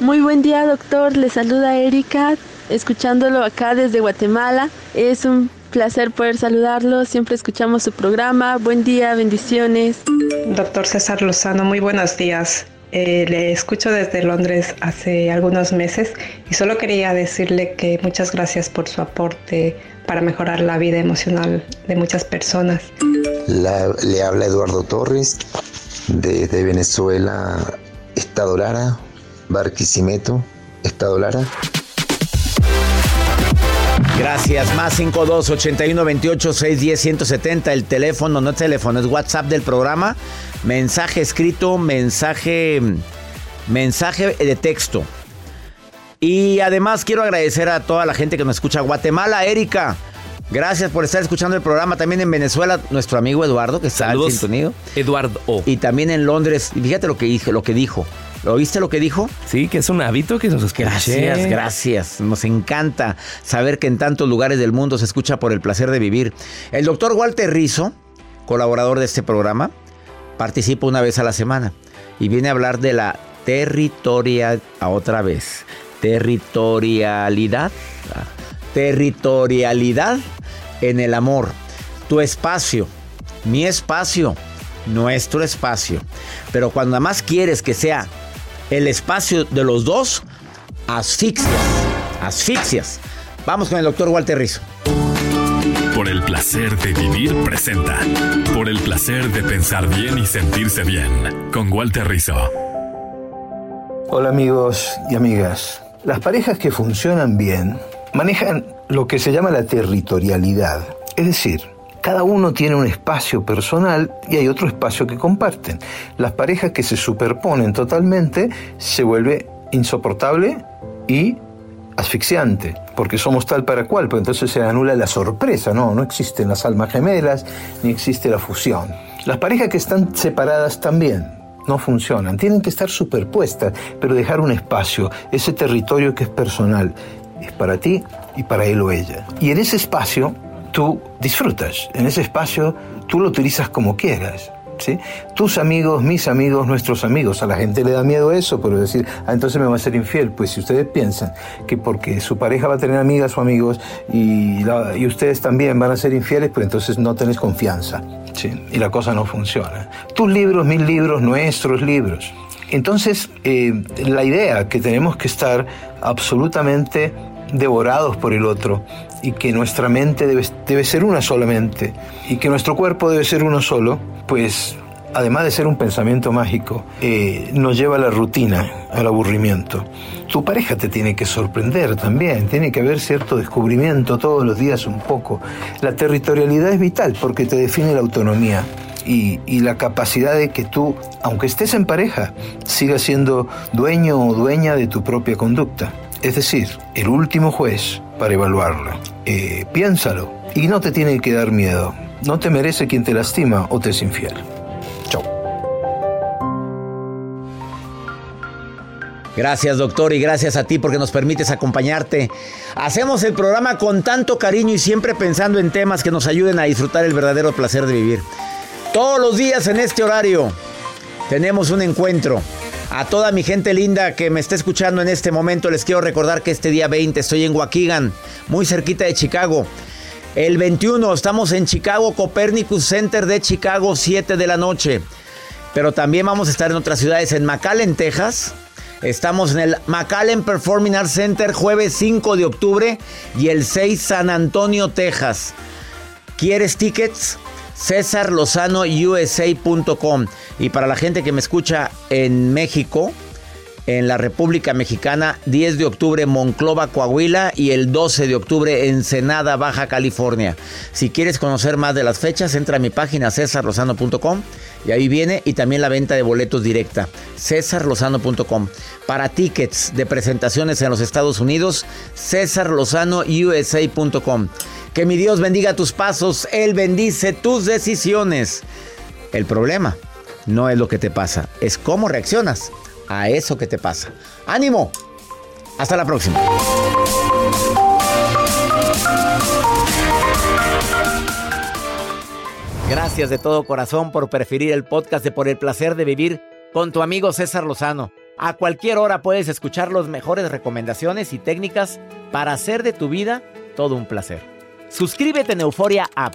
Muy 0.00 0.22
buen 0.22 0.40
día, 0.40 0.64
doctor. 0.64 1.14
Le 1.14 1.28
saluda 1.28 1.76
Erika, 1.76 2.36
escuchándolo 2.70 3.44
acá 3.44 3.74
desde 3.74 4.00
Guatemala. 4.00 4.70
Es 4.94 5.26
un 5.26 5.50
placer 5.72 6.10
poder 6.10 6.38
saludarlo. 6.38 7.04
Siempre 7.04 7.34
escuchamos 7.34 7.82
su 7.82 7.92
programa. 7.92 8.56
Buen 8.56 8.82
día, 8.82 9.14
bendiciones. 9.14 10.04
Doctor 10.46 10.86
César 10.86 11.20
Lozano, 11.20 11.66
muy 11.66 11.80
buenos 11.80 12.16
días. 12.16 12.64
Eh, 12.92 13.26
le 13.28 13.52
escucho 13.52 13.90
desde 13.90 14.22
Londres 14.22 14.74
hace 14.80 15.30
algunos 15.30 15.72
meses 15.74 16.14
y 16.48 16.54
solo 16.54 16.78
quería 16.78 17.12
decirle 17.12 17.74
que 17.76 17.98
muchas 18.02 18.32
gracias 18.32 18.70
por 18.70 18.88
su 18.88 19.02
aporte 19.02 19.76
para 20.06 20.20
mejorar 20.20 20.60
la 20.60 20.78
vida 20.78 20.98
emocional 20.98 21.64
de 21.88 21.96
muchas 21.96 22.24
personas. 22.24 22.82
La- 23.48 23.92
le 24.02 24.22
habla 24.22 24.46
Eduardo 24.46 24.82
Torres 24.82 25.38
desde 26.08 26.62
Venezuela, 26.64 27.58
Estado 28.14 28.56
Lara, 28.56 28.96
Barquisimeto, 29.48 30.42
Estado 30.82 31.18
Lara. 31.18 31.40
Gracias. 34.18 34.74
Más 34.74 34.94
52 34.94 35.50
81 35.50 36.04
28 36.04 36.52
610 36.52 37.00
170. 37.00 37.72
El 37.72 37.84
teléfono, 37.84 38.40
no 38.40 38.50
es 38.50 38.56
teléfono, 38.56 38.98
es 39.00 39.06
WhatsApp 39.06 39.46
del 39.46 39.62
programa. 39.62 40.16
Mensaje 40.64 41.20
escrito, 41.20 41.78
mensaje, 41.78 42.80
mensaje 43.68 44.34
de 44.38 44.56
texto. 44.56 45.04
Y 46.20 46.60
además 46.60 47.04
quiero 47.04 47.22
agradecer 47.22 47.68
a 47.68 47.80
toda 47.80 48.06
la 48.06 48.14
gente 48.14 48.36
que 48.36 48.44
nos 48.44 48.56
escucha. 48.56 48.80
Guatemala, 48.80 49.44
Erika. 49.44 49.96
Gracias 50.50 50.92
por 50.92 51.04
estar 51.04 51.20
escuchando 51.22 51.56
el 51.56 51.62
programa. 51.62 51.96
También 51.96 52.20
en 52.20 52.30
Venezuela, 52.30 52.80
nuestro 52.90 53.18
amigo 53.18 53.44
Eduardo, 53.44 53.80
que 53.80 53.88
está 53.88 54.08
Saludos. 54.08 54.28
en 54.28 54.32
sintonía. 54.32 54.72
Eduardo 54.94 55.40
O. 55.46 55.62
Y 55.66 55.76
también 55.76 56.10
en 56.10 56.24
Londres. 56.24 56.70
Fíjate 56.72 57.06
lo 57.08 57.16
que 57.18 57.26
dije, 57.26 57.52
lo 57.52 57.62
que 57.62 57.74
dijo. 57.74 58.06
¿Lo 58.44 58.54
viste 58.54 58.78
lo 58.78 58.88
que 58.88 59.00
dijo? 59.00 59.28
Sí, 59.46 59.66
que 59.66 59.78
es 59.78 59.90
un 59.90 60.00
hábito 60.00 60.38
que 60.38 60.48
nos 60.48 60.62
escuche. 60.62 60.84
Gracias, 60.84 61.46
gracias. 61.46 62.20
Nos 62.20 62.44
encanta 62.44 63.16
saber 63.42 63.80
que 63.80 63.88
en 63.88 63.98
tantos 63.98 64.28
lugares 64.28 64.60
del 64.60 64.70
mundo 64.70 64.98
se 64.98 65.04
escucha 65.04 65.38
por 65.40 65.52
el 65.52 65.60
placer 65.60 65.90
de 65.90 65.98
vivir. 65.98 66.32
El 66.70 66.84
doctor 66.84 67.12
Walter 67.14 67.52
Rizzo, 67.52 67.92
colaborador 68.46 69.00
de 69.00 69.06
este 69.06 69.24
programa, 69.24 69.72
participa 70.38 70.86
una 70.86 71.00
vez 71.00 71.18
a 71.18 71.24
la 71.24 71.32
semana 71.32 71.72
y 72.20 72.28
viene 72.28 72.46
a 72.46 72.52
hablar 72.52 72.78
de 72.78 72.92
la 72.92 73.18
territorial, 73.44 74.62
a 74.78 74.90
otra 74.90 75.22
vez, 75.22 75.64
territorialidad, 76.06 77.72
territorialidad 78.74 80.18
en 80.80 81.00
el 81.00 81.14
amor. 81.14 81.48
Tu 82.08 82.20
espacio, 82.20 82.86
mi 83.44 83.66
espacio, 83.66 84.36
nuestro 84.86 85.42
espacio. 85.42 86.00
Pero 86.52 86.70
cuando 86.70 87.00
más 87.00 87.22
quieres 87.22 87.60
que 87.60 87.74
sea 87.74 88.06
el 88.70 88.86
espacio 88.86 89.44
de 89.46 89.64
los 89.64 89.84
dos, 89.84 90.22
asfixias, 90.86 91.50
asfixias. 92.22 93.00
Vamos 93.44 93.68
con 93.68 93.78
el 93.78 93.84
doctor 93.84 94.08
Walter 94.08 94.38
Rizzo. 94.38 94.60
Por 95.96 96.08
el 96.08 96.22
placer 96.22 96.78
de 96.78 96.92
vivir 96.92 97.34
presenta. 97.42 97.98
Por 98.54 98.68
el 98.68 98.78
placer 98.78 99.32
de 99.32 99.42
pensar 99.42 99.88
bien 99.88 100.18
y 100.18 100.26
sentirse 100.26 100.84
bien. 100.84 101.50
Con 101.52 101.72
Walter 101.72 102.06
Rizzo. 102.06 102.36
Hola 104.08 104.28
amigos 104.28 104.88
y 105.10 105.16
amigas. 105.16 105.82
Las 106.06 106.20
parejas 106.20 106.56
que 106.56 106.70
funcionan 106.70 107.36
bien 107.36 107.80
manejan 108.14 108.64
lo 108.88 109.08
que 109.08 109.18
se 109.18 109.32
llama 109.32 109.50
la 109.50 109.64
territorialidad. 109.64 110.82
Es 111.16 111.26
decir, 111.26 111.62
cada 112.00 112.22
uno 112.22 112.52
tiene 112.52 112.76
un 112.76 112.86
espacio 112.86 113.44
personal 113.44 114.12
y 114.28 114.36
hay 114.36 114.46
otro 114.46 114.68
espacio 114.68 115.08
que 115.08 115.18
comparten. 115.18 115.80
Las 116.16 116.30
parejas 116.30 116.70
que 116.70 116.84
se 116.84 116.96
superponen 116.96 117.72
totalmente 117.72 118.50
se 118.78 119.02
vuelve 119.02 119.48
insoportable 119.72 120.64
y 121.08 121.38
asfixiante, 121.96 122.76
porque 122.94 123.18
somos 123.18 123.44
tal 123.44 123.64
para 123.64 123.88
cual, 123.88 124.06
pero 124.06 124.18
entonces 124.18 124.48
se 124.48 124.62
anula 124.62 124.94
la 124.94 125.08
sorpresa, 125.08 125.74
no, 125.74 125.92
no 125.92 126.04
existen 126.04 126.46
las 126.46 126.64
almas 126.64 126.92
gemelas, 126.92 127.44
ni 127.82 127.90
existe 127.90 128.28
la 128.28 128.38
fusión. 128.38 128.92
Las 129.24 129.38
parejas 129.38 129.70
que 129.70 129.78
están 129.78 130.14
separadas 130.14 130.80
también 130.80 131.35
no 131.68 131.78
funcionan, 131.78 132.36
tienen 132.36 132.60
que 132.60 132.70
estar 132.70 132.88
superpuestas, 132.88 133.72
pero 134.00 134.14
dejar 134.14 134.40
un 134.40 134.50
espacio, 134.50 135.10
ese 135.32 135.52
territorio 135.52 136.14
que 136.14 136.24
es 136.24 136.30
personal. 136.30 136.94
es 137.40 137.52
para 137.52 137.76
ti 137.76 138.02
y 138.34 138.42
para 138.42 138.64
él 138.64 138.80
o 138.80 138.90
ella. 138.90 139.26
Y 139.40 139.50
en 139.50 139.58
ese 139.58 139.76
espacio 139.76 140.34
tú 140.72 141.00
disfrutas, 141.20 141.88
en 141.94 142.06
ese 142.06 142.22
espacio 142.22 142.74
tú 143.06 143.20
lo 143.20 143.28
utilizas 143.28 143.68
como 143.68 143.96
quieras. 143.96 144.50
¿Sí? 144.78 144.98
Tus 145.34 145.58
amigos, 145.58 146.02
mis 146.02 146.28
amigos, 146.28 146.66
nuestros 146.66 147.04
amigos. 147.04 147.42
A 147.42 147.46
la 147.46 147.56
gente 147.56 147.82
le 147.84 147.92
da 147.92 148.02
miedo 148.02 148.32
eso, 148.32 148.60
pero 148.60 148.78
decir, 148.78 149.06
ah, 149.26 149.32
entonces 149.32 149.60
me 149.60 149.66
va 149.66 149.76
a 149.76 149.78
ser 149.78 149.94
infiel. 149.94 150.30
Pues 150.30 150.50
si 150.50 150.60
ustedes 150.60 150.86
piensan 150.86 151.32
que 151.66 151.76
porque 151.76 152.20
su 152.20 152.36
pareja 152.36 152.68
va 152.68 152.74
a 152.74 152.78
tener 152.78 152.98
amigas 152.98 153.36
o 153.38 153.40
amigos 153.40 153.80
y, 154.12 154.64
ustedes 155.06 155.40
también 155.40 155.78
van 155.78 155.92
a 155.92 155.96
ser 155.96 156.12
infieles, 156.12 156.50
pues 156.52 156.64
entonces 156.64 156.98
no 156.98 157.14
tenés 157.14 157.38
confianza. 157.38 158.02
¿sí? 158.34 158.66
Y 158.70 158.78
la 158.78 158.90
cosa 158.90 159.14
no 159.14 159.24
funciona. 159.24 159.88
Tus 160.14 160.30
libros, 160.30 160.66
mis 160.66 160.80
libros, 160.80 161.22
nuestros 161.22 161.80
libros. 161.80 162.32
Entonces, 162.70 163.30
eh, 163.44 163.84
la 164.04 164.24
idea 164.24 164.68
que 164.68 164.80
tenemos 164.80 165.16
que 165.16 165.28
estar 165.28 165.66
absolutamente 166.02 167.12
devorados 167.52 168.16
por 168.16 168.32
el 168.32 168.44
otro 168.44 168.82
y 169.22 169.32
que 169.32 169.52
nuestra 169.52 169.88
mente 169.88 170.26
debe, 170.26 170.84
ser 170.84 171.04
una 171.04 171.20
solamente 171.20 171.92
y 172.28 172.36
que 172.36 172.48
nuestro 172.48 172.76
cuerpo 172.76 173.10
debe 173.10 173.24
ser 173.24 173.42
uno 173.42 173.60
solo, 173.60 173.98
pues 174.26 174.76
además 175.14 175.44
de 175.44 175.50
ser 175.50 175.66
un 175.66 175.76
pensamiento 175.76 176.32
mágico, 176.32 176.84
eh, 177.00 177.50
nos 177.54 177.76
lleva 177.76 177.96
a 177.96 177.98
la 177.98 178.10
rutina, 178.10 178.70
al 178.92 179.06
aburrimiento. 179.06 179.84
Tu 180.30 180.44
pareja 180.44 180.76
te 180.76 180.88
tiene 180.88 181.16
que 181.16 181.24
sorprender 181.24 181.96
también, 181.96 182.48
tiene 182.48 182.70
que 182.70 182.80
haber 182.80 183.00
cierto 183.00 183.36
descubrimiento 183.36 184.18
todos 184.18 184.44
los 184.44 184.58
días 184.58 184.86
un 184.86 185.00
poco. 185.00 185.40
La 185.80 185.96
territorialidad 185.96 186.72
es 186.72 186.80
vital 186.80 187.16
porque 187.20 187.46
te 187.46 187.56
define 187.56 187.94
la 187.94 188.00
autonomía. 188.00 188.64
Y, 189.08 189.38
y, 189.46 189.60
la 189.60 189.76
capacidad 189.76 190.36
de 190.36 190.48
que 190.48 190.64
tú, 190.64 190.96
aunque 191.22 191.46
estés 191.46 191.74
en 191.74 191.84
pareja, 191.84 192.32
sigas 192.64 193.02
siendo 193.02 193.46
dueño 193.72 194.20
o 194.20 194.34
dueña 194.34 194.74
de 194.74 194.88
tu 194.88 195.04
propia 195.04 195.36
conducta. 195.36 195.92
Es 196.26 196.34
decir, 196.34 196.68
el 196.96 197.06
último 197.06 197.52
juez 197.52 198.02
para 198.18 198.34
evaluarla. 198.34 198.98
Eh, 199.26 199.64
piénsalo 199.72 200.32
y 200.56 200.66
no 200.66 200.80
te 200.80 200.90
tiene 200.90 201.20
que 201.20 201.32
dar 201.32 201.52
miedo. 201.52 201.94
No 202.22 202.40
te 202.40 202.50
merece 202.50 202.88
quien 202.88 203.04
te 203.04 203.14
lastima 203.14 203.68
o 203.70 203.78
te 203.78 203.90
es 203.90 204.02
infiel. 204.02 204.34
Chao. 205.08 205.22
Gracias 209.36 209.78
doctor 209.78 210.12
y 210.14 210.18
gracias 210.18 210.56
a 210.56 210.64
ti 210.64 210.80
porque 210.80 210.98
nos 210.98 211.12
permites 211.12 211.52
acompañarte. 211.52 212.28
Hacemos 212.74 213.22
el 213.22 213.32
programa 213.32 213.78
con 213.78 214.02
tanto 214.02 214.36
cariño 214.36 214.74
y 214.74 214.80
siempre 214.80 215.14
pensando 215.14 215.60
en 215.60 215.70
temas 215.70 216.02
que 216.02 216.10
nos 216.10 216.26
ayuden 216.26 216.58
a 216.58 216.64
disfrutar 216.64 217.04
el 217.04 217.14
verdadero 217.14 217.52
placer 217.52 217.86
de 217.86 217.92
vivir. 217.92 218.20
Todos 218.92 219.20
los 219.20 219.36
días 219.36 219.68
en 219.68 219.78
este 219.78 220.02
horario 220.02 220.50
tenemos 221.30 221.70
un 221.70 221.82
encuentro. 221.82 222.42
A 222.90 223.04
toda 223.04 223.32
mi 223.32 223.42
gente 223.42 223.74
linda 223.74 224.14
que 224.14 224.30
me 224.30 224.40
está 224.40 224.54
escuchando 224.54 225.02
en 225.02 225.08
este 225.08 225.32
momento, 225.32 225.70
les 225.70 225.84
quiero 225.84 226.00
recordar 226.00 226.42
que 226.42 226.52
este 226.52 226.70
día 226.70 226.86
20 226.86 227.18
estoy 227.18 227.44
en 227.44 227.54
Waukegan, 227.54 228.12
muy 228.48 228.64
cerquita 228.64 229.04
de 229.04 229.14
Chicago. 229.14 229.66
El 230.36 230.56
21 230.56 231.12
estamos 231.12 231.52
en 231.52 231.66
Chicago, 231.66 232.14
Copernicus 232.14 232.84
Center 232.84 233.26
de 233.26 233.40
Chicago, 233.40 233.96
7 233.96 234.36
de 234.36 234.46
la 234.46 234.56
noche. 234.56 235.00
Pero 235.74 235.92
también 235.92 236.26
vamos 236.26 236.48
a 236.48 236.52
estar 236.52 236.70
en 236.70 236.76
otras 236.76 237.00
ciudades, 237.00 237.32
en 237.32 237.44
McAllen, 237.44 237.96
Texas. 237.96 238.54
Estamos 239.02 239.52
en 239.52 239.58
el 239.58 239.76
McAllen 239.86 240.42
Performing 240.44 240.94
Arts 240.94 241.12
Center 241.12 241.52
jueves 241.52 241.92
5 241.98 242.36
de 242.36 242.44
octubre 242.44 242.98
y 243.36 243.48
el 243.48 243.64
6 243.64 244.00
San 244.00 244.30
Antonio, 244.30 244.88
Texas. 244.88 245.54
¿Quieres 246.38 246.76
tickets? 246.76 247.38
cesarlozanousa.com 247.76 250.26
y 250.58 250.70
para 250.70 250.86
la 250.86 250.96
gente 250.96 251.22
que 251.22 251.32
me 251.32 251.40
escucha 251.40 251.90
en 252.10 252.54
México, 252.54 253.12
en 253.86 254.08
la 254.08 254.18
República 254.18 254.74
Mexicana, 254.74 255.38
10 255.46 255.78
de 255.78 255.86
octubre 255.86 256.26
Monclova, 256.26 256.88
Coahuila 256.88 257.52
y 257.54 257.70
el 257.70 257.92
12 257.92 258.26
de 258.26 258.34
octubre 258.34 258.88
Ensenada, 258.88 259.54
Baja 259.56 259.86
California. 259.86 260.56
Si 260.92 261.10
quieres 261.10 261.38
conocer 261.38 261.76
más 261.76 261.94
de 261.94 262.02
las 262.02 262.18
fechas, 262.18 262.56
entra 262.56 262.76
a 262.76 262.80
mi 262.80 262.90
página 262.90 263.30
cesarlozano.com 263.30 264.42
y 264.84 264.90
ahí 264.92 265.08
viene 265.08 265.40
y 265.44 265.54
también 265.54 265.82
la 265.82 265.88
venta 265.88 266.14
de 266.14 266.22
boletos 266.22 266.62
directa, 266.62 267.08
cesarlozano.com. 267.38 268.68
Para 269.06 269.28
tickets 269.28 269.92
de 269.94 270.06
presentaciones 270.06 270.80
en 270.82 270.90
los 270.90 271.00
Estados 271.00 271.40
Unidos, 271.40 271.86
cesarlozanousa.com. 272.16 274.48
Que 274.92 275.06
mi 275.06 275.16
Dios 275.16 275.40
bendiga 275.40 275.76
tus 275.76 275.92
pasos, 275.92 276.48
Él 276.52 276.74
bendice 276.74 277.32
tus 277.32 277.64
decisiones. 277.66 278.62
El 279.32 279.44
problema 279.44 279.96
no 280.46 280.68
es 280.70 280.78
lo 280.78 280.86
que 280.88 280.98
te 280.98 281.10
pasa, 281.10 281.48
es 281.60 281.78
cómo 281.78 282.08
reaccionas 282.08 282.72
a 283.08 283.28
eso 283.28 283.56
que 283.56 283.66
te 283.66 283.78
pasa. 283.78 284.10
¡Ánimo! 284.46 284.90
Hasta 285.78 285.96
la 285.96 286.04
próxima. 286.04 286.40
Gracias 292.88 293.30
de 293.30 293.38
todo 293.38 293.64
corazón 293.64 294.12
por 294.12 294.30
preferir 294.30 294.72
el 294.72 294.84
podcast 294.84 295.24
de 295.24 295.32
Por 295.32 295.48
el 295.48 295.58
Placer 295.58 295.96
de 295.96 296.04
Vivir 296.04 296.40
con 296.72 296.92
tu 296.92 297.02
amigo 297.02 297.32
César 297.32 297.64
Lozano. 297.64 298.12
A 298.38 298.54
cualquier 298.54 298.98
hora 298.98 299.22
puedes 299.22 299.48
escuchar 299.48 299.90
las 299.90 300.06
mejores 300.06 300.50
recomendaciones 300.50 301.32
y 301.32 301.38
técnicas 301.38 301.98
para 302.32 302.52
hacer 302.52 302.82
de 302.82 302.92
tu 302.92 303.08
vida 303.08 303.42
todo 303.74 303.96
un 303.96 304.06
placer. 304.06 304.40
Suscríbete 304.88 305.52
en 305.52 305.62
Euforia 305.62 306.08
App 306.14 306.34